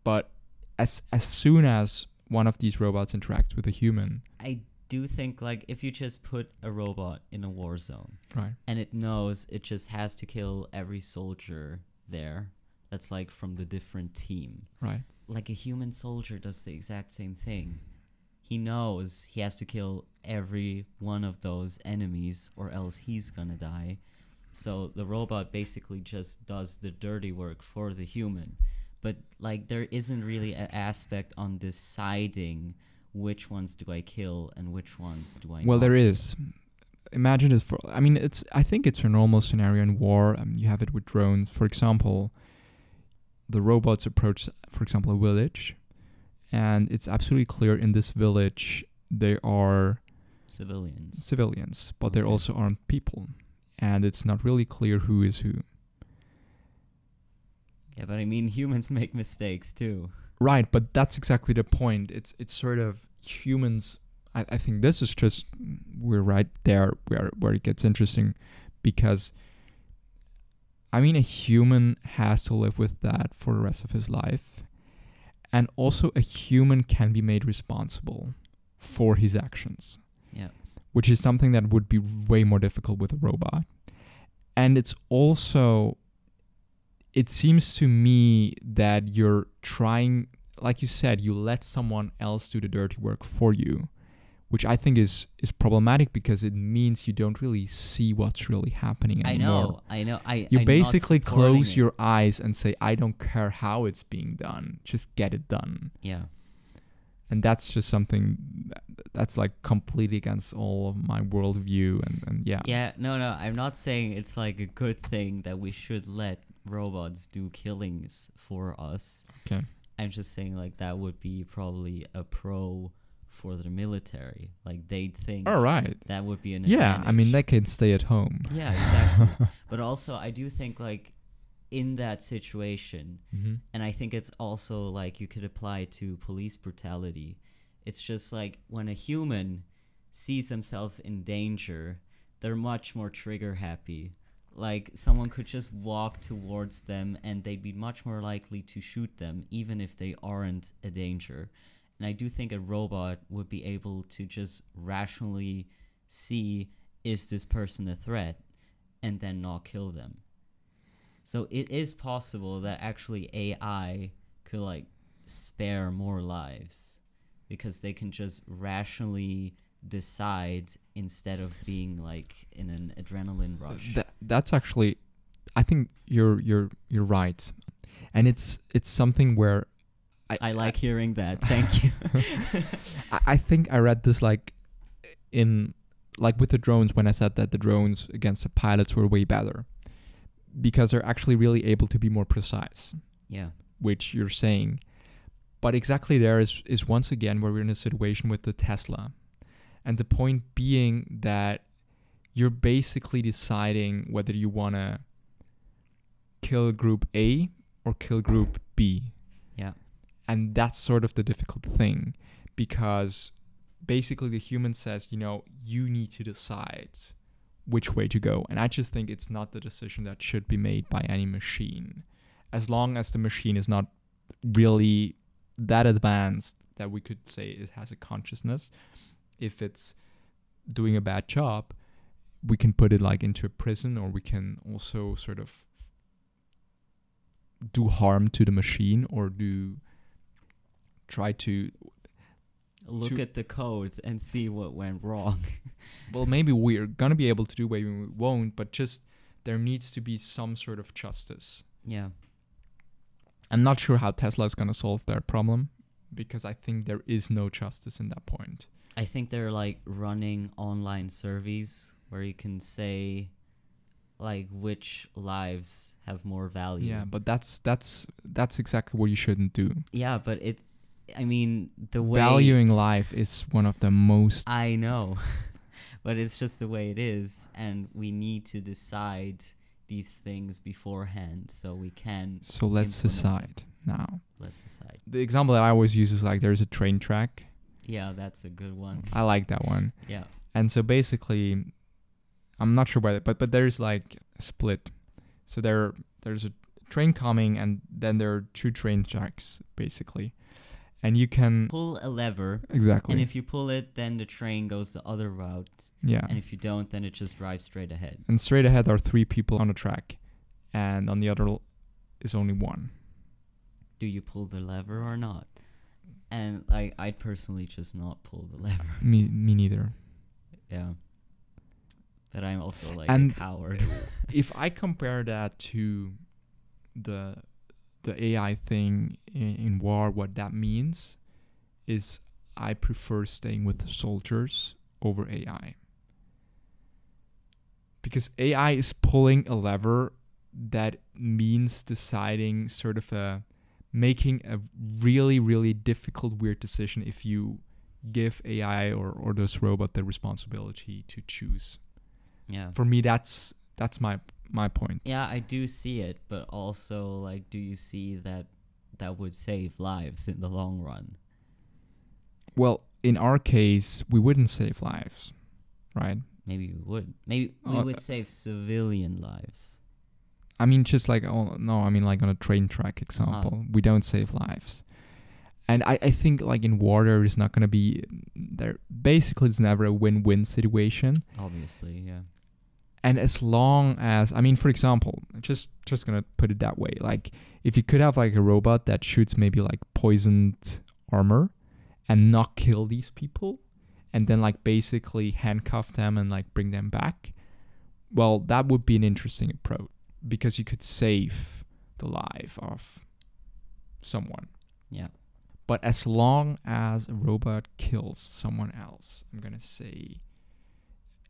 But 0.04 0.30
as 0.78 1.02
as 1.14 1.24
soon 1.24 1.64
as 1.64 2.08
one 2.28 2.48
of 2.48 2.58
these 2.58 2.82
robots 2.82 3.14
interacts 3.14 3.56
with 3.56 3.66
a 3.66 3.72
human, 3.72 4.24
I 4.42 4.60
do 4.90 5.08
think 5.08 5.42
like 5.42 5.64
if 5.70 5.82
you 5.82 5.90
just 5.90 6.22
put 6.22 6.52
a 6.62 6.70
robot 6.70 7.22
in 7.32 7.46
a 7.46 7.50
war 7.50 7.78
zone 7.78 8.18
right? 8.36 8.56
and 8.68 8.78
it 8.78 8.94
knows 8.94 9.48
it 9.50 9.64
just 9.64 9.88
has 9.88 10.16
to 10.16 10.26
kill 10.26 10.68
every 10.74 11.00
soldier 11.00 11.80
there 12.10 12.52
that's 12.90 13.10
like 13.10 13.32
from 13.32 13.56
the 13.56 13.66
different 13.66 14.14
team. 14.14 14.64
Right. 14.82 15.04
Like 15.28 15.50
a 15.50 15.54
human 15.54 15.94
soldier 15.94 16.38
does 16.38 16.64
the 16.64 16.74
exact 16.74 17.12
same 17.12 17.34
thing. 17.36 17.80
He 18.52 18.58
knows 18.58 19.30
he 19.32 19.40
has 19.40 19.56
to 19.56 19.66
kill 19.66 20.04
every 20.26 20.86
one 21.00 21.24
of 21.24 21.40
those 21.40 21.80
enemies 21.86 22.50
or 22.58 22.70
else 22.70 22.98
he's 22.98 23.32
gonna 23.32 23.56
die. 23.56 24.00
So 24.52 24.92
the 24.94 25.06
robot 25.06 25.54
basically 25.54 26.02
just 26.02 26.46
does 26.48 26.76
the 26.76 26.92
dirty 26.92 27.32
work 27.32 27.64
for 27.64 27.94
the 27.94 28.04
human. 28.04 28.58
But 29.02 29.16
like 29.40 29.70
there 29.70 29.88
isn't 29.90 30.26
really 30.26 30.54
an 30.54 30.68
aspect 30.74 31.32
on 31.38 31.60
deciding 31.60 32.74
which 33.14 33.50
ones 33.50 33.78
do 33.78 33.90
I 33.90 34.02
kill 34.02 34.52
and 34.58 34.74
which 34.74 35.00
ones 35.00 35.36
do 35.36 35.54
I 35.54 35.64
Well, 35.64 35.78
not 35.78 35.86
there 35.86 35.96
is. 35.96 36.36
Imagine 37.14 37.54
it 37.54 37.62
for. 37.62 37.80
I 37.88 38.02
mean, 38.02 38.18
it's. 38.18 38.44
I 38.52 38.64
think 38.64 38.86
it's 38.86 39.02
a 39.06 39.08
normal 39.08 39.40
scenario 39.40 39.82
in 39.82 39.98
war. 39.98 40.38
Um, 40.38 40.52
you 40.58 40.68
have 40.68 40.82
it 40.82 40.94
with 40.94 41.06
drones, 41.06 41.56
for 41.58 41.64
example. 41.64 42.34
The 43.48 43.62
robots 43.62 44.06
approach, 44.06 44.50
for 44.70 44.84
example, 44.84 45.14
a 45.14 45.18
village, 45.18 45.78
and 46.52 46.90
it's 46.92 47.08
absolutely 47.08 47.46
clear 47.46 47.76
in 47.76 47.92
this 47.94 48.12
village 48.12 48.84
there 49.10 49.40
are 49.44 50.02
civilians. 50.48 51.24
civilians, 51.24 51.94
but 52.00 52.14
there 52.14 52.24
Okay. 52.24 52.32
also 52.32 52.54
aren't 52.54 52.86
people, 52.88 53.30
and 53.80 54.04
it's 54.06 54.26
not 54.26 54.44
really 54.44 54.66
clear 54.66 55.00
who 55.00 55.22
is 55.24 55.40
who. 55.40 55.64
Yeah, 57.98 58.06
but 58.06 58.16
I 58.18 58.26
mean 58.26 58.48
humans 58.60 58.90
make 58.90 59.14
mistakes 59.14 59.74
too. 59.74 60.10
Right, 60.40 60.70
but 60.72 60.94
that's 60.94 61.18
exactly 61.18 61.54
the 61.54 61.64
point. 61.64 62.10
It's 62.12 62.34
it's 62.40 62.54
sort 62.54 62.80
of 62.80 63.08
humans. 63.24 64.00
I, 64.34 64.46
I 64.50 64.58
think 64.58 64.82
this 64.82 65.02
is 65.02 65.14
just 65.14 65.48
we're 66.00 66.22
right 66.24 66.48
there 66.64 66.94
where 67.08 67.30
where 67.40 67.54
it 67.54 67.64
gets 67.64 67.86
interesting, 67.86 68.36
because. 68.84 69.32
I 70.94 71.00
mean, 71.00 71.16
a 71.16 71.22
human 71.22 71.96
has 72.04 72.44
to 72.44 72.54
live 72.54 72.78
with 72.78 73.00
that 73.00 73.34
for 73.34 73.54
the 73.54 73.62
rest 73.62 73.86
of 73.86 73.92
his 73.94 74.10
life, 74.10 74.66
and 75.54 75.70
also 75.76 76.12
a 76.16 76.20
human 76.22 76.84
can 76.84 77.12
be 77.14 77.22
made 77.22 77.46
responsible 77.46 78.34
for 78.78 79.16
his 79.16 79.36
actions, 79.36 80.00
Yeah. 80.34 80.50
which 80.94 81.10
is 81.10 81.20
something 81.20 81.52
that 81.52 81.70
would 81.70 81.88
be 81.90 82.00
way 82.28 82.44
more 82.44 82.60
difficult 82.60 83.00
with 83.00 83.14
a 83.14 83.18
robot. 83.18 83.66
And 84.56 84.78
it's 84.78 84.96
also 85.10 85.98
it 87.14 87.28
seems 87.30 87.76
to 87.76 87.88
me 87.88 88.54
that 88.64 89.10
you're 89.16 89.48
trying 89.62 90.28
like 90.62 90.82
you 90.82 90.88
said 90.88 91.20
you 91.20 91.34
let 91.34 91.64
someone 91.64 92.12
else 92.20 92.48
do 92.50 92.62
the 92.62 92.70
dirty 92.70 92.98
work 93.02 93.24
for 93.24 93.52
you 93.54 93.90
which 94.52 94.66
i 94.66 94.76
think 94.76 94.98
is 94.98 95.28
is 95.40 95.52
problematic 95.52 96.14
because 96.14 96.44
it 96.44 96.54
means 96.54 97.08
you 97.08 97.14
don't 97.14 97.42
really 97.42 97.66
see 97.66 98.14
what's 98.14 98.50
really 98.50 98.70
happening 98.70 99.22
I 99.26 99.36
anymore 99.36 99.64
know, 99.64 99.82
I 99.90 100.04
know. 100.04 100.20
I 100.26 100.48
you 100.52 100.60
I'm 100.60 100.66
basically 100.66 101.20
close 101.20 101.72
it. 101.72 101.78
your 101.78 101.94
eyes 101.98 102.40
and 102.40 102.56
say 102.56 102.76
i 102.80 102.94
don't 102.96 103.18
care 103.18 103.50
how 103.50 103.86
it's 103.86 104.04
being 104.04 104.36
done 104.36 104.80
just 104.84 105.14
get 105.16 105.34
it 105.34 105.48
done 105.48 105.92
yeah. 106.02 106.24
and 107.30 107.42
that's 107.42 107.74
just 107.74 107.90
something 107.90 108.38
that, 108.68 108.84
that's 109.14 109.38
like 109.38 109.54
completely 109.62 110.18
against 110.18 110.54
all 110.54 110.90
of 110.90 110.96
my 111.08 111.22
worldview 111.22 112.06
and, 112.06 112.24
and 112.28 112.46
yeah 112.46 112.62
Yeah, 112.66 112.92
no, 112.98 113.18
no. 113.18 113.36
I'm 113.40 113.56
not 113.56 113.76
saying 113.76 114.14
it's 114.14 114.38
like 114.38 114.60
a 114.60 114.66
good 114.84 115.00
thing 115.00 115.42
that 115.44 115.60
we 115.60 115.72
should 115.72 116.08
let 116.08 116.44
robots 116.66 117.26
do 117.26 117.50
killings 117.50 118.32
for 118.36 118.76
us. 118.80 119.26
okay 119.48 119.64
I'm 120.00 120.10
just 120.10 120.34
saying 120.34 120.56
like 120.58 120.78
that 120.78 120.98
would 120.98 121.20
be 121.20 121.44
probably 121.44 122.08
a 122.16 122.24
pro 122.24 122.92
for 123.32 123.56
the 123.56 123.70
military. 123.70 124.52
Like 124.66 124.88
they'd 124.90 125.16
think 125.16 125.48
all 125.48 125.62
right 125.62 125.98
that 126.08 126.24
would 126.26 126.42
be 126.42 126.54
an 126.54 126.66
yeah 126.68 127.02
i 127.06 127.12
mean 127.12 127.28
advantage. 127.28 127.32
they 127.32 127.44
can 127.44 127.66
stay 127.66 127.94
at 127.94 128.04
home 128.04 128.42
Yeah, 128.52 128.72
exactly. 128.72 129.48
but 129.70 129.80
also 129.80 130.16
I 130.16 130.30
do 130.30 130.50
think 130.50 130.80
like 130.80 131.14
in 131.72 131.96
that 131.96 132.22
situation 132.22 133.20
mm-hmm. 133.34 133.56
and 133.74 133.82
I 133.82 133.92
think 133.94 134.14
it's 134.14 134.32
also 134.38 134.90
like 134.90 135.22
you 135.22 135.28
could 135.28 135.46
apply 135.46 135.86
to 136.00 136.18
police 136.18 136.58
brutality. 136.58 137.38
It's 137.86 138.02
just 138.02 138.34
like 138.34 138.60
when 138.68 138.90
a 138.90 138.94
human 138.94 139.64
sees 140.12 140.50
themselves 140.50 141.00
in 141.00 141.24
danger, 141.24 142.02
they're 142.42 142.58
much 142.58 142.96
more 142.96 143.10
trigger 143.10 143.56
happy. 143.56 144.12
Like 144.54 144.92
someone 144.96 145.30
could 145.30 145.46
just 145.46 145.74
walk 145.74 146.20
towards 146.20 146.82
them 146.82 147.18
and 147.24 147.44
they'd 147.44 147.64
be 147.64 147.72
much 147.72 148.06
more 148.06 148.22
likely 148.22 148.62
to 148.64 148.82
shoot 148.82 149.18
them 149.18 149.46
even 149.50 149.80
if 149.80 149.96
they 149.96 150.14
aren't 150.22 150.72
a 150.84 150.90
danger. 150.90 151.50
And 152.02 152.08
I 152.08 152.14
do 152.14 152.30
think 152.30 152.52
a 152.52 152.60
robot 152.60 153.20
would 153.30 153.48
be 153.48 153.64
able 153.64 154.02
to 154.10 154.26
just 154.26 154.64
rationally 154.74 155.68
see 156.08 156.72
is 157.04 157.30
this 157.30 157.46
person 157.46 157.88
a 157.88 157.96
threat 157.96 158.40
and 159.04 159.20
then 159.20 159.40
not 159.40 159.66
kill 159.66 159.92
them. 159.92 160.18
So 161.26 161.48
it 161.52 161.70
is 161.70 161.94
possible 161.94 162.60
that 162.62 162.80
actually 162.82 163.30
AI 163.34 164.10
could 164.46 164.62
like 164.62 164.86
spare 165.28 165.92
more 165.92 166.22
lives 166.22 166.98
because 167.48 167.82
they 167.82 167.94
can 167.94 168.10
just 168.10 168.42
rationally 168.48 169.54
decide 169.88 170.72
instead 170.96 171.40
of 171.40 171.54
being 171.68 172.04
like 172.04 172.34
in 172.52 172.72
an 172.72 172.96
adrenaline 173.00 173.62
rush. 173.62 173.94
That, 173.94 174.08
that's 174.24 174.54
actually, 174.54 174.98
I 175.56 175.62
think 175.62 175.90
you're 176.08 176.40
you're 176.40 176.72
you're 176.90 177.04
right, 177.04 177.54
and 178.12 178.28
it's 178.28 178.58
it's 178.74 178.90
something 178.90 179.36
where 179.36 179.68
I 180.32 180.50
I 180.50 180.52
like 180.54 180.78
hearing 180.78 181.16
that. 181.16 181.42
Thank 181.42 181.84
you. 181.84 181.92
I, 183.12 183.20
I 183.34 183.38
think 183.38 183.72
I 183.72 183.78
read 183.80 184.04
this 184.04 184.22
like 184.22 184.54
in 185.32 185.74
like 186.18 186.40
with 186.40 186.50
the 186.50 186.58
drones 186.58 186.96
when 186.96 187.08
I 187.08 187.12
said 187.12 187.36
that 187.36 187.52
the 187.52 187.58
drones 187.58 188.08
against 188.14 188.44
the 188.44 188.50
pilots 188.50 188.96
were 188.96 189.08
way 189.08 189.24
better 189.24 189.66
because 190.60 190.92
they're 190.92 191.06
actually 191.06 191.36
really 191.36 191.66
able 191.66 191.88
to 191.88 191.98
be 191.98 192.10
more 192.10 192.26
precise, 192.26 192.94
yeah. 193.30 193.50
which 193.80 194.14
you're 194.14 194.30
saying. 194.30 194.80
But 195.62 195.76
exactly 195.76 196.18
there 196.18 196.40
is 196.40 196.64
is 196.66 196.88
once 196.88 197.12
again 197.12 197.42
where 197.42 197.52
we're 197.52 197.62
in 197.62 197.70
a 197.70 197.76
situation 197.76 198.30
with 198.30 198.44
the 198.44 198.54
Tesla, 198.54 199.12
and 199.86 199.98
the 199.98 200.06
point 200.06 200.44
being 200.56 201.20
that 201.22 201.64
you're 202.34 202.50
basically 202.50 203.22
deciding 203.22 204.08
whether 204.10 204.32
you 204.32 204.50
want 204.50 204.76
to 204.76 205.00
kill 206.42 206.72
group 206.72 207.06
A 207.16 207.50
or 207.86 207.94
kill 207.94 208.22
group 208.22 208.60
B. 208.76 209.12
And 210.32 210.56
that's 210.56 210.80
sort 210.80 211.04
of 211.04 211.14
the 211.16 211.24
difficult 211.24 211.66
thing 211.66 212.16
because 212.56 213.34
basically 213.86 214.30
the 214.30 214.40
human 214.40 214.74
says, 214.74 215.10
you 215.12 215.18
know, 215.18 215.44
you 215.62 215.90
need 215.90 216.10
to 216.14 216.24
decide 216.24 216.98
which 217.66 217.98
way 217.98 218.08
to 218.08 218.18
go. 218.18 218.46
And 218.50 218.58
I 218.58 218.70
just 218.70 218.94
think 218.94 219.10
it's 219.10 219.30
not 219.30 219.52
the 219.52 219.60
decision 219.60 220.06
that 220.06 220.22
should 220.22 220.48
be 220.48 220.56
made 220.56 220.88
by 220.90 221.02
any 221.10 221.26
machine. 221.26 222.04
As 222.54 222.70
long 222.70 222.96
as 222.96 223.12
the 223.12 223.18
machine 223.18 223.58
is 223.58 223.68
not 223.68 223.88
really 224.42 225.16
that 225.58 225.86
advanced 225.86 226.56
that 226.78 226.92
we 226.92 227.02
could 227.02 227.28
say 227.28 227.50
it 227.50 227.72
has 227.72 227.92
a 227.92 227.98
consciousness, 227.98 228.72
if 229.38 229.62
it's 229.62 229.96
doing 230.74 230.96
a 230.96 231.02
bad 231.02 231.28
job, 231.28 231.74
we 232.42 232.56
can 232.56 232.72
put 232.72 232.94
it 232.94 233.02
like 233.02 233.22
into 233.22 233.46
a 233.46 233.50
prison 233.50 233.98
or 233.98 234.08
we 234.08 234.22
can 234.22 234.60
also 234.66 235.14
sort 235.14 235.40
of 235.40 235.66
do 237.74 237.90
harm 237.90 238.30
to 238.30 238.46
the 238.46 238.52
machine 238.54 239.06
or 239.10 239.28
do 239.28 239.76
try 241.12 241.32
to 241.32 241.72
Look 242.88 243.16
To- 243.16 243.22
at 243.22 243.36
the 243.36 243.44
codes 243.44 244.00
and 244.00 244.20
see 244.20 244.50
what 244.50 244.74
went 244.74 245.04
wrong. 245.04 245.40
well 246.14 246.26
maybe 246.26 246.52
we're 246.52 246.88
gonna 246.88 247.16
be 247.16 247.30
able 247.30 247.46
to 247.46 247.56
do 247.56 247.68
maybe 247.68 247.90
we 247.90 248.08
won't 248.08 248.56
but 248.56 248.72
just 248.72 249.04
there 249.44 249.58
needs 249.58 249.92
to 249.92 250.02
be 250.02 250.18
some 250.18 250.56
sort 250.56 250.80
of 250.80 250.94
justice 250.94 251.64
yeah. 251.86 252.10
i'm 253.50 253.64
not 253.64 253.80
sure 253.80 253.98
how 253.98 254.12
tesla 254.12 254.46
is 254.46 254.56
gonna 254.56 254.74
solve 254.74 255.06
that 255.06 255.26
problem 255.26 255.70
because 256.14 256.46
I 256.46 256.54
think 256.54 256.86
there 256.86 257.02
is 257.08 257.30
no 257.30 257.50
justice 257.50 258.00
in 258.00 258.10
that 258.10 258.26
point. 258.26 258.68
I 258.98 259.06
think 259.06 259.30
they're 259.30 259.52
like 259.52 259.80
running 259.86 260.52
online 260.58 261.10
surveys 261.10 261.94
where 262.10 262.22
you 262.22 262.34
can 262.34 262.60
say 262.60 263.30
like 264.20 264.48
which 264.52 265.08
lives 265.16 265.96
have 266.06 266.26
more 266.26 266.48
value. 266.48 266.92
Yeah, 266.92 267.06
but 267.06 267.26
that's 267.26 267.60
that's 267.60 268.08
that's 268.26 268.60
exactly 268.60 269.00
what 269.00 269.10
you 269.10 269.16
shouldn't 269.16 269.54
do. 269.54 269.72
Yeah, 269.92 270.18
but 270.18 270.42
it 270.42 270.64
I 271.18 271.26
mean 271.26 271.70
the 271.92 272.02
way 272.04 272.20
Valuing 272.20 272.70
life 272.70 273.14
is 273.14 273.46
one 273.52 273.66
of 273.66 273.80
the 273.80 273.92
most 273.92 274.50
I 274.50 274.76
know. 274.76 275.18
but 276.04 276.18
it's 276.18 276.40
just 276.40 276.60
the 276.60 276.68
way 276.68 276.90
it 276.90 277.00
is 277.00 277.50
and 277.56 277.90
we 277.94 278.12
need 278.12 278.46
to 278.46 278.62
decide 278.62 279.44
these 279.88 280.22
things 280.24 280.60
beforehand 280.60 281.52
so 281.52 281.74
we 281.74 281.90
can 281.90 282.40
so 282.42 282.66
let's 282.66 283.02
decide 283.02 283.64
now. 283.86 284.22
let's 284.40 284.62
decide. 284.62 285.00
The 285.08 285.22
example 285.22 285.56
that 285.56 285.64
I 285.64 285.70
always 285.70 285.96
use 285.96 286.12
is 286.12 286.24
like 286.24 286.42
there's 286.42 286.62
a 286.62 286.66
train 286.66 287.00
track. 287.00 287.46
Yeah, 287.86 288.14
that's 288.16 288.44
a 288.44 288.50
good 288.50 288.78
one. 288.78 289.04
I 289.14 289.24
like 289.24 289.48
that 289.48 289.66
one. 289.66 289.94
Yeah. 290.08 290.24
And 290.54 290.72
so 290.72 290.84
basically, 290.84 291.66
I'm 292.60 292.74
not 292.74 292.88
sure 292.88 293.02
why, 293.02 293.20
but 293.20 293.40
but 293.40 293.52
there's 293.52 293.80
like 293.80 294.18
a 294.38 294.42
split. 294.42 294.92
So 295.46 295.62
there 295.62 295.94
there's 296.22 296.46
a 296.46 296.54
train 296.90 297.14
coming, 297.14 297.58
and 297.58 297.82
then 297.90 298.18
there 298.18 298.34
are 298.34 298.46
two 298.54 298.72
train 298.72 299.04
tracks 299.04 299.62
basically, 299.76 300.34
and 301.04 301.18
you 301.18 301.28
can 301.28 301.68
Pull 301.68 302.00
a 302.02 302.10
lever 302.10 302.62
exactly 302.70 303.14
and 303.14 303.22
if 303.22 303.34
you 303.36 303.42
pull 303.42 303.70
it 303.72 303.96
then 303.96 304.18
the 304.18 304.26
train 304.26 304.68
goes 304.68 304.94
the 304.94 305.02
other 305.06 305.30
route 305.30 305.92
yeah. 306.04 306.26
and 306.30 306.38
if 306.38 306.52
you 306.52 306.58
don't 306.58 306.90
then 306.92 307.04
it 307.04 307.14
just 307.14 307.38
drives 307.38 307.64
straight 307.64 307.92
ahead. 307.92 308.24
And 308.28 308.40
straight 308.40 308.66
ahead 308.66 308.88
are 308.88 309.00
three 309.00 309.26
people 309.26 309.58
on 309.58 309.68
the 309.68 309.74
track, 309.74 310.18
and 310.74 311.10
on 311.10 311.20
the 311.20 311.30
other 311.30 311.48
l- 311.48 311.62
is 312.22 312.36
only 312.36 312.54
one. 312.54 312.92
Do 314.00 314.06
you 314.08 314.22
pull 314.22 314.46
the 314.46 314.60
lever 314.60 315.02
or 315.02 315.18
not? 315.18 315.48
And 316.30 316.64
like 316.70 316.94
I'd 316.98 317.18
personally 317.20 317.66
just 317.66 317.96
not 317.96 318.22
pull 318.24 318.48
the 318.52 318.62
lever. 318.62 318.86
Me 319.02 319.28
me 319.28 319.54
neither. 319.56 319.94
Yeah. 320.72 320.94
But 322.34 322.44
I'm 322.46 322.62
also 322.62 322.94
like 322.94 323.10
And- 323.10 323.32
a 323.32 323.36
coward. 323.36 323.84
if 324.32 324.52
I 324.56 324.70
compare 324.70 325.24
that 325.24 325.60
to 325.72 326.14
the 326.96 327.36
the 328.04 328.24
AI 328.24 328.56
thing 328.56 329.18
in, 329.34 329.56
in 329.56 329.80
war, 329.80 330.10
what 330.12 330.36
that 330.36 330.54
means 330.54 331.18
is 331.88 332.22
I 332.58 332.74
prefer 332.74 333.26
staying 333.26 333.64
with 333.64 333.80
the 333.80 333.88
soldiers 333.88 334.76
over 335.02 335.28
AI. 335.30 335.76
Because 338.02 338.30
AI 338.38 338.72
is 338.72 338.94
pulling 338.94 339.48
a 339.48 339.56
lever 339.56 340.14
that 340.54 340.98
means 341.16 341.84
deciding 341.84 342.68
sort 342.68 342.98
of 342.98 343.12
a 343.14 343.44
making 343.94 344.42
a 344.46 344.60
really, 345.04 345.40
really 345.40 345.74
difficult, 345.74 346.34
weird 346.36 346.60
decision 346.60 347.04
if 347.06 347.26
you 347.26 347.60
give 348.12 348.42
AI 348.46 348.92
or, 348.92 349.12
or 349.12 349.34
this 349.34 349.62
robot 349.62 349.94
the 349.94 350.04
responsibility 350.04 351.04
to 351.08 351.22
choose. 351.28 351.80
yeah. 352.48 352.72
For 352.72 352.86
me 352.86 353.02
that's 353.02 353.54
that's 353.76 354.02
my 354.02 354.20
my 354.54 354.68
point. 354.68 355.02
Yeah, 355.06 355.26
I 355.26 355.40
do 355.40 355.68
see 355.68 356.02
it, 356.02 356.18
but 356.28 356.46
also 356.50 357.08
like 357.08 357.50
do 357.50 357.58
you 357.58 357.76
see 357.76 358.16
that 358.18 358.46
that 358.98 359.18
would 359.18 359.34
save 359.34 359.80
lives 359.80 360.28
in 360.28 360.42
the 360.42 360.50
long 360.50 360.82
run? 360.82 361.16
Well, 362.56 362.82
in 363.04 363.18
our 363.18 363.40
case, 363.40 364.04
we 364.10 364.20
wouldn't 364.20 364.50
save 364.50 364.82
lives, 364.82 365.34
right? 365.96 366.18
Maybe 366.46 366.68
we 366.68 366.82
would. 366.84 367.14
Maybe 367.26 367.54
we 367.66 367.78
Oh, 367.78 367.84
would 367.84 367.96
uh, 367.98 368.00
save 368.00 368.28
civilian 368.28 369.22
lives. 369.22 369.78
I 370.60 370.66
mean, 370.66 370.84
just 370.84 371.10
like 371.10 371.24
oh 371.24 371.56
no, 371.60 371.80
I 371.80 371.90
mean 371.90 372.04
like 372.04 372.22
on 372.22 372.30
a 372.30 372.36
train 372.36 372.68
track 372.68 373.02
example, 373.02 373.66
we 373.72 373.82
don't 373.82 374.04
save 374.06 374.34
lives, 374.34 374.84
and 375.68 375.82
I 375.84 375.98
I 376.04 376.12
think 376.12 376.42
like 376.42 376.64
in 376.64 376.78
war 376.78 377.04
there 377.06 377.24
is 377.24 377.36
not 377.38 377.52
gonna 377.52 377.68
be 377.68 378.04
there. 378.36 378.78
Basically, 379.02 379.48
it's 379.50 379.60
never 379.60 379.86
a 379.86 379.94
win-win 379.94 380.46
situation, 380.46 381.16
Obviously, 381.40 381.94
yeah. 382.06 382.20
And 383.04 383.18
as 383.20 383.42
long 383.42 383.98
as 384.00 384.32
I 384.34 384.42
mean, 384.42 384.56
for 384.56 384.70
example, 384.70 385.24
just 385.40 385.70
just 385.86 386.06
gonna 386.06 386.24
put 386.38 386.52
it 386.52 386.60
that 386.60 386.78
way, 386.78 386.92
like 387.00 387.32
if 387.64 387.78
you 387.78 387.84
could 387.84 388.02
have 388.02 388.18
like 388.18 388.36
a 388.36 388.42
robot 388.42 388.86
that 388.86 389.04
shoots 389.04 389.38
maybe 389.38 389.62
like 389.62 389.80
poisoned 389.94 390.82
armor, 391.12 391.52
and 392.08 392.32
not 392.32 392.56
kill 392.56 392.86
these 392.86 393.10
people, 393.12 393.60
and 394.14 394.28
then 394.28 394.42
like 394.42 394.64
basically 394.64 395.32
handcuff 395.32 395.94
them 395.94 396.18
and 396.18 396.30
like 396.30 396.54
bring 396.54 396.72
them 396.72 396.90
back, 396.90 397.34
well, 398.14 398.40
that 398.40 398.68
would 398.68 398.86
be 398.86 398.96
an 398.96 399.04
interesting 399.04 399.50
approach 399.50 399.90
because 400.28 400.60
you 400.60 400.66
could 400.66 400.84
save 400.84 401.64
the 402.00 402.08
life 402.08 402.60
of 402.62 403.06
someone. 404.02 404.50
Yeah. 404.90 405.08
But 405.68 405.84
as 405.84 406.06
long 406.06 406.58
as 406.66 407.08
a 407.08 407.14
robot 407.14 407.68
kills 407.78 408.20
someone 408.20 408.74
else, 408.78 409.24
I'm 409.32 409.40
gonna 409.40 409.60
say 409.60 410.20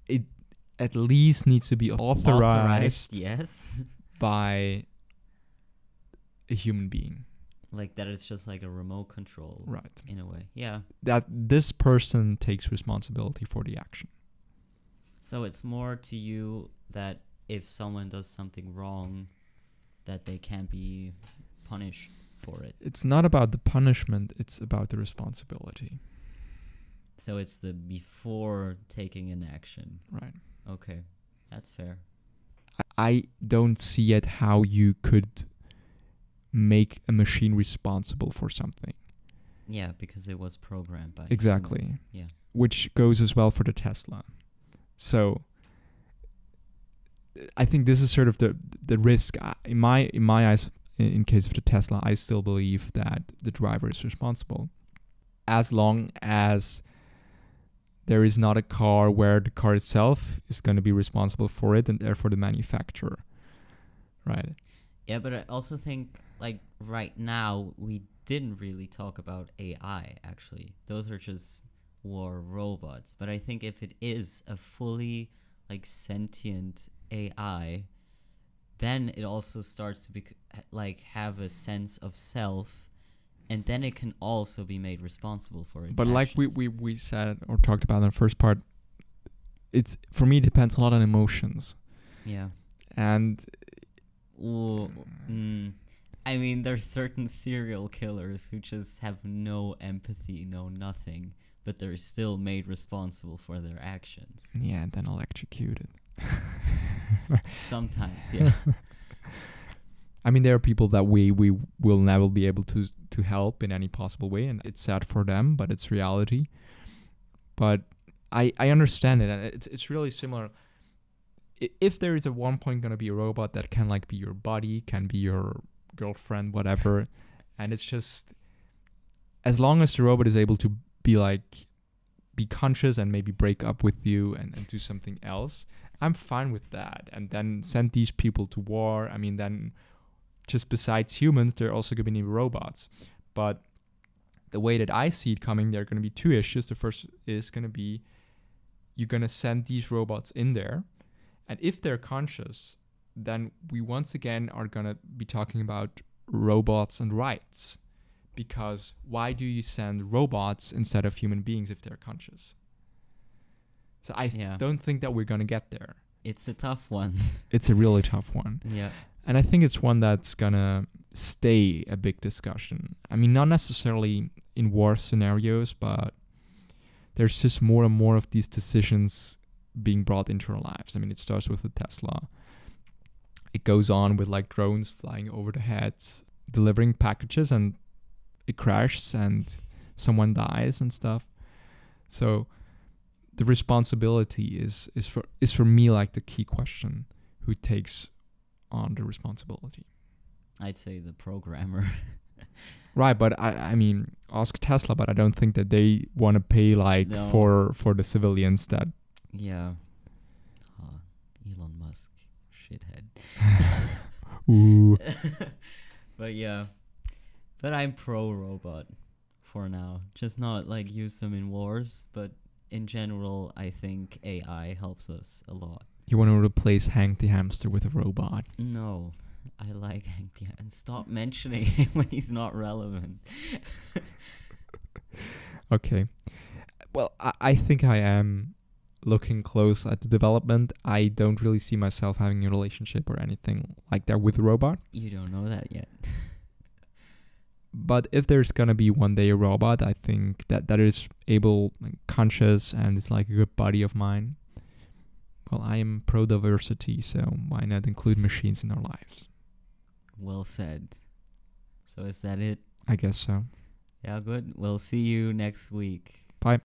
it 0.08 0.24
at 0.80 0.96
least 0.96 1.46
needs 1.48 1.70
to 1.70 1.76
be 1.76 1.92
authorized, 1.92 3.16
yes. 3.16 3.80
by 4.20 4.86
a 6.50 6.56
human 6.56 6.88
being. 6.90 7.26
like 7.74 7.96
that 7.96 8.06
it's 8.08 8.26
just 8.26 8.48
like 8.48 8.64
a 8.64 8.70
remote 8.70 9.06
control 9.06 9.64
Right. 9.66 10.02
in 10.06 10.20
a 10.20 10.26
way. 10.26 10.48
Yeah. 10.54 10.82
That 11.04 11.24
this 11.30 11.72
person 11.72 12.36
takes 12.38 12.70
responsibility 12.72 13.46
for 13.46 13.64
the 13.64 13.78
action. 13.78 14.10
So 15.22 15.44
it's 15.46 15.64
more 15.64 15.96
to 15.96 16.16
you 16.18 16.70
that 16.92 17.22
if 17.48 17.64
someone 17.64 18.10
does 18.10 18.28
something 18.28 18.74
wrong 18.74 19.28
that 20.06 20.26
they 20.26 20.38
can't 20.38 20.70
be 20.70 21.14
punished 21.64 22.12
for 22.44 22.62
it. 22.64 22.76
It's 22.82 23.06
not 23.06 23.24
about 23.24 23.52
the 23.54 23.58
punishment, 23.60 24.34
it's 24.38 24.60
about 24.60 24.90
the 24.90 24.98
responsibility. 24.98 26.00
So 27.18 27.38
it's 27.38 27.56
the 27.58 27.72
before 27.72 28.76
taking 28.90 29.32
an 29.32 29.48
action. 29.54 30.00
Right. 30.12 30.34
Okay. 30.70 31.04
That's 31.50 31.72
fair. 31.72 31.98
I 32.98 33.24
don't 33.46 33.80
see 33.80 34.02
yet 34.02 34.26
how 34.26 34.64
you 34.64 34.96
could 35.02 35.44
make 36.54 37.00
a 37.08 37.12
machine 37.12 37.56
responsible 37.56 38.32
for 38.32 38.50
something. 38.50 38.94
Yeah, 39.68 39.92
because 39.98 40.28
it 40.28 40.40
was 40.40 40.58
programmed 40.58 41.16
by 41.16 41.24
a 41.24 41.26
human. 41.26 41.34
Exactly. 41.34 42.00
Yeah. 42.12 42.26
Which 42.54 42.94
goes 42.94 43.22
as 43.22 43.36
well 43.36 43.52
for 43.52 43.64
the 43.64 43.74
Tesla. 43.74 44.24
So 44.98 45.42
I 47.58 47.66
think 47.66 47.86
this 47.86 48.02
is 48.02 48.12
sort 48.12 48.28
of 48.28 48.38
the 48.38 48.56
the 48.86 48.98
risk 48.98 49.38
in 49.66 49.80
my 49.80 50.10
in 50.14 50.24
my 50.24 50.50
eyes 50.50 50.72
in 50.98 51.24
case 51.24 51.48
of 51.48 51.54
the 51.54 51.62
Tesla 51.62 52.00
I 52.04 52.14
still 52.14 52.42
believe 52.42 52.92
that 52.94 53.24
the 53.42 53.52
driver 53.52 53.90
is 53.90 54.04
responsible 54.04 54.70
as 55.48 55.72
long 55.72 56.12
as 56.22 56.84
there 58.12 58.26
is 58.26 58.38
not 58.38 58.58
a 58.58 58.62
car 58.62 59.10
where 59.10 59.40
the 59.40 59.50
car 59.50 59.74
itself 59.74 60.42
is 60.50 60.60
going 60.60 60.76
to 60.76 60.82
be 60.82 60.92
responsible 60.92 61.48
for 61.48 61.78
it 61.78 61.88
and 61.88 62.02
therefore 62.02 62.30
the 62.30 62.36
manufacturer 62.36 63.20
right 64.26 64.54
Yeah, 65.08 65.20
but 65.20 65.34
I 65.34 65.46
also 65.48 65.78
think 65.78 66.18
like 66.38 66.60
right 66.82 67.18
now 67.18 67.74
we 67.78 68.02
didn't 68.26 68.58
really 68.58 68.86
talk 68.88 69.18
about 69.18 69.50
AI 69.58 70.18
actually. 70.26 70.76
Those 70.88 71.10
are 71.10 71.18
just 71.18 71.64
war 72.04 72.42
robots. 72.42 73.16
But 73.18 73.30
I 73.30 73.38
think 73.38 73.64
if 73.64 73.82
it 73.82 73.94
is 74.02 74.44
a 74.46 74.58
fully 74.58 75.30
like 75.70 75.86
sentient 75.86 76.90
AI, 77.12 77.86
then 78.80 79.14
it 79.16 79.24
also 79.24 79.62
starts 79.62 80.06
to 80.08 80.12
be 80.12 80.24
like 80.72 81.00
have 81.14 81.40
a 81.40 81.48
sense 81.48 81.98
of 82.00 82.14
self 82.16 82.91
and 83.52 83.66
then 83.66 83.84
it 83.84 83.96
can 84.02 84.12
also 84.20 84.64
be 84.64 84.80
made 84.80 85.00
responsible 85.02 85.64
for 85.72 85.80
its 85.86 85.94
but 85.94 86.08
like 86.08 86.30
we, 86.40 86.48
we 86.60 86.66
we 86.68 86.96
said 86.96 87.38
or 87.50 87.58
talked 87.58 87.84
about 87.84 87.98
in 87.98 88.04
the 88.04 88.12
first 88.24 88.38
part 88.38 88.60
it's 89.80 89.98
for 90.18 90.26
me 90.26 90.38
it 90.38 90.46
depends 90.52 90.78
a 90.78 90.82
lot 90.82 90.94
on 90.94 91.02
emotions 91.02 91.76
yeah 92.26 92.48
and 92.98 93.46
Ooh, 94.44 94.90
mm, 95.30 95.72
I 96.26 96.38
mean, 96.38 96.64
there's 96.64 96.84
certain 96.84 97.28
serial 97.28 97.88
killers 97.88 98.50
who 98.50 98.60
just 98.60 99.00
have 99.02 99.24
no 99.24 99.76
empathy, 99.80 100.46
no 100.46 100.68
nothing, 100.68 101.34
but 101.64 101.78
they're 101.78 101.96
still 101.98 102.38
made 102.38 102.68
responsible 102.68 103.38
for 103.38 103.60
their 103.60 103.80
actions. 103.82 104.50
yeah 104.56 104.82
and 104.84 104.92
then 104.94 105.06
electrocuted 105.06 105.90
Sometimes, 107.54 108.34
yeah. 108.34 108.52
I 110.24 110.30
mean, 110.30 110.44
there 110.44 110.56
are 110.56 110.60
people 110.60 110.88
that 110.90 111.06
we 111.06 111.32
we 111.32 111.52
will 111.80 112.00
never 112.00 112.30
be 112.30 112.48
able 112.48 112.64
to 112.64 112.86
to 113.10 113.22
help 113.22 113.64
in 113.64 113.72
any 113.72 113.88
possible 113.88 114.30
way, 114.30 114.48
and 114.48 114.62
it's 114.64 114.82
sad 114.82 115.06
for 115.06 115.24
them, 115.24 115.56
but 115.56 115.72
it's 115.72 115.92
reality. 115.92 116.48
But 117.56 117.82
I 118.32 118.54
I 118.60 118.70
understand 118.70 119.22
it, 119.22 119.30
and 119.30 119.44
it's 119.44 119.68
it's 119.68 119.90
really 119.90 120.12
similar. 120.12 120.50
If 121.80 122.00
there 122.00 122.16
is 122.16 122.26
at 122.26 122.34
one 122.34 122.58
point 122.58 122.82
gonna 122.82 122.98
be 122.98 123.10
a 123.10 123.14
robot 123.14 123.54
that 123.54 123.70
can 123.70 123.88
like 123.88 124.08
be 124.08 124.16
your 124.18 124.34
buddy, 124.34 124.82
can 124.82 125.08
be 125.08 125.18
your 125.18 125.62
girlfriend, 125.96 126.54
whatever, 126.54 127.08
and 127.58 127.74
it's 127.74 127.84
just 127.84 128.34
as 129.44 129.60
long 129.60 129.82
as 129.82 129.96
the 129.96 130.04
robot 130.04 130.28
is 130.28 130.38
able 130.38 130.56
to 130.58 130.76
be 131.04 131.18
like 131.18 131.66
be 132.36 132.46
conscious 132.46 132.98
and 132.98 133.12
maybe 133.12 133.32
break 133.32 133.64
up 133.64 133.84
with 133.84 134.06
you 134.06 134.34
and, 134.36 134.56
and 134.56 134.68
do 134.68 134.80
something 134.80 135.20
else, 135.22 135.66
I'm 136.00 136.14
fine 136.14 136.52
with 136.52 136.70
that. 136.72 137.10
And 137.12 137.30
then 137.30 137.62
send 137.64 137.92
these 137.92 138.12
people 138.12 138.48
to 138.48 138.60
war. 138.60 139.10
I 139.10 139.18
mean, 139.18 139.38
then 139.38 139.74
just 140.52 140.70
besides 140.70 141.22
humans, 141.22 141.54
there 141.56 141.70
are 141.70 141.74
also 141.74 141.96
going 141.96 142.06
to 142.06 142.12
be 142.12 142.22
robots. 142.24 142.90
But 143.34 143.62
the 144.52 144.60
way 144.60 144.78
that 144.78 144.92
I 144.92 145.10
see 145.10 145.32
it 145.32 145.40
coming, 145.42 145.72
there 145.72 145.82
are 145.82 145.86
going 145.86 145.96
to 145.98 146.02
be 146.02 146.10
two 146.10 146.32
issues. 146.32 146.68
The 146.70 146.76
first 146.76 147.06
is 147.26 147.50
going 147.50 147.64
to 147.64 147.70
be 147.70 148.02
you're 148.96 149.08
going 149.08 149.22
to 149.22 149.28
send 149.30 149.66
these 149.66 149.90
robots 149.90 150.32
in 150.32 150.54
there, 150.54 150.84
and 151.48 151.58
if 151.62 151.82
they're 151.82 151.98
conscious, 151.98 152.78
then 153.16 153.52
we 153.72 153.80
once 153.82 154.14
again 154.14 154.50
are 154.54 154.68
going 154.68 154.86
to 154.86 154.98
be 155.18 155.26
talking 155.26 155.62
about 155.62 156.02
robots 156.28 157.00
and 157.00 157.14
rights. 157.14 157.78
Because 158.36 158.94
why 159.08 159.34
do 159.34 159.46
you 159.46 159.62
send 159.64 160.12
robots 160.14 160.72
instead 160.72 161.06
of 161.06 161.16
human 161.18 161.42
beings 161.42 161.70
if 161.70 161.82
they're 161.82 161.98
conscious? 161.98 162.56
So 164.02 164.14
I 164.18 164.28
th- 164.30 164.42
Yeah. 164.42 164.58
don't 164.58 164.78
think 164.82 165.02
that 165.02 165.14
we're 165.14 165.26
going 165.26 165.40
to 165.40 165.46
get 165.46 165.70
there. 165.72 165.96
It's 166.24 166.48
a 166.48 166.54
tough 166.54 166.90
one. 166.92 167.16
It's 167.52 167.70
a 167.70 167.76
really 167.76 168.02
tough 168.02 168.34
one. 168.36 168.62
yeah. 168.66 168.92
And 169.26 169.38
I 169.38 169.42
think 169.42 169.64
it's 169.64 169.82
one 169.82 170.00
that's 170.00 170.36
gonna 170.36 170.88
stay 171.14 171.84
a 171.90 171.98
big 171.98 172.22
discussion. 172.22 172.96
I 173.10 173.16
mean, 173.16 173.34
not 173.34 173.48
necessarily 173.48 174.32
in 174.56 174.72
war 174.72 174.96
scenarios, 174.96 175.74
but 175.74 176.14
there's 177.16 177.42
just 177.42 177.62
more 177.62 177.84
and 177.84 177.94
more 177.94 178.16
of 178.16 178.30
these 178.30 178.48
decisions 178.48 179.40
being 179.82 180.04
brought 180.04 180.30
into 180.30 180.52
our 180.54 180.60
lives. 180.60 180.96
I 180.96 181.00
mean, 181.00 181.12
it 181.12 181.20
starts 181.20 181.50
with 181.50 181.62
the 181.62 181.70
Tesla. 181.70 182.28
It 183.54 183.64
goes 183.64 183.90
on 183.90 184.18
with 184.18 184.28
like 184.28 184.50
drones 184.50 184.90
flying 184.90 185.30
over 185.30 185.52
the 185.52 185.60
heads, 185.60 186.26
delivering 186.50 186.94
packages, 186.94 187.52
and 187.52 187.76
it 188.48 188.58
crashes 188.58 189.14
and 189.14 189.56
someone 189.96 190.34
dies 190.34 190.82
and 190.82 190.92
stuff. 190.92 191.26
So 192.08 192.48
the 193.34 193.46
responsibility 193.46 194.60
is 194.60 194.90
is 194.96 195.08
for 195.08 195.24
is 195.40 195.54
for 195.54 195.66
me 195.66 195.90
like 195.90 196.14
the 196.14 196.22
key 196.22 196.44
question: 196.44 197.06
who 197.46 197.54
takes 197.54 198.10
on 198.72 198.96
the 198.96 199.04
responsibility? 199.04 199.86
I'd 200.60 200.78
say 200.78 201.00
the 201.00 201.14
programmer. 201.14 201.86
Right, 202.94 203.18
but 203.18 203.40
I 203.40 203.72
I 203.72 203.76
mean 203.76 204.16
ask 204.34 204.58
Tesla, 204.60 204.96
but 204.96 205.10
I 205.10 205.14
don't 205.14 205.32
think 205.34 205.56
that 205.56 205.70
they 205.70 206.08
want 206.14 206.36
to 206.36 206.42
pay 206.42 206.76
like 206.76 207.08
No. 207.08 207.24
for 207.32 207.72
for 207.74 207.94
the 207.94 208.04
civilians 208.04 208.68
that 208.68 208.88
yeah. 209.32 209.76
Ah, 210.82 211.00
Elon 211.48 211.80
Musk, 211.80 212.12
shithead. 212.52 213.06
ooh 214.50 214.98
but 216.18 216.34
yeah. 216.34 216.66
But 217.62 217.74
I'm 217.74 217.94
pro 217.94 218.32
robot 218.32 218.88
for 219.42 219.70
now. 219.70 220.02
Just 220.14 220.38
not 220.38 220.68
like 220.68 220.92
use 220.92 221.20
them 221.20 221.34
in 221.34 221.50
wars, 221.50 222.06
but 222.12 222.32
in 222.72 222.88
general, 222.88 223.54
I 223.56 223.70
think 223.70 224.20
AI 224.24 224.76
helps 224.78 225.10
us 225.10 225.44
a 225.48 225.54
lot. 225.54 225.86
You 226.12 226.18
want 226.18 226.30
to 226.30 226.40
replace 226.40 226.88
Hank 226.88 227.20
the 227.20 227.28
hamster 227.28 227.70
with 227.70 227.86
a 227.86 227.90
robot. 227.90 228.46
No, 228.58 229.12
I 229.60 229.72
like 229.72 230.06
Hank 230.06 230.34
the 230.36 230.48
and 230.58 230.72
stop 230.72 231.08
mentioning 231.08 231.64
him 231.66 231.90
when 231.94 232.08
he's 232.08 232.32
not 232.32 232.56
relevant. 232.56 233.20
Okay. 235.72 236.06
Well, 236.94 237.14
I, 237.20 237.32
I 237.40 237.56
think 237.56 237.84
I 237.84 237.98
am 237.98 238.56
looking 239.06 239.42
close 239.42 239.86
at 239.86 240.02
the 240.02 240.08
development. 240.08 240.74
I 240.84 241.08
don't 241.08 241.42
really 241.42 241.60
see 241.60 241.76
myself 241.76 242.18
having 242.18 242.46
a 242.46 242.50
relationship 242.50 243.10
or 243.10 243.20
anything 243.20 243.76
like 243.90 244.06
that 244.08 244.20
with 244.20 244.38
a 244.38 244.42
robot. 244.42 244.80
You 244.92 245.10
don't 245.10 245.32
know 245.32 245.48
that 245.48 245.72
yet. 245.72 245.88
But 247.74 248.08
if 248.12 248.28
there's 248.28 248.52
gonna 248.52 248.76
be 248.76 248.92
one 248.92 249.16
day 249.16 249.30
a 249.30 249.36
robot, 249.36 249.82
I 249.82 249.94
think 249.94 250.46
that 250.50 250.68
that 250.68 250.82
is 250.82 251.08
able, 251.30 251.72
conscious, 252.06 252.74
and 252.74 252.98
it's 252.98 253.10
like 253.10 253.30
a 253.30 253.34
good 253.34 253.56
buddy 253.56 253.82
of 253.82 253.96
mine. 253.96 254.36
Well, 255.52 255.62
I 255.64 255.78
am 255.78 256.04
pro 256.06 256.26
diversity, 256.26 257.02
so 257.02 257.20
why 257.50 257.66
not 257.66 257.86
include 257.86 258.18
machines 258.18 258.64
in 258.64 258.72
our 258.72 258.82
lives? 258.82 259.28
well 260.22 260.44
said. 260.44 260.88
So 261.84 262.04
is 262.04 262.22
that 262.22 262.40
it? 262.40 262.60
I 262.88 262.96
guess 262.96 263.18
so. 263.18 263.44
Yeah, 264.06 264.20
good. 264.20 264.54
We'll 264.56 264.80
see 264.80 265.00
you 265.00 265.34
next 265.34 265.72
week. 265.72 266.26
Bye. 266.40 266.60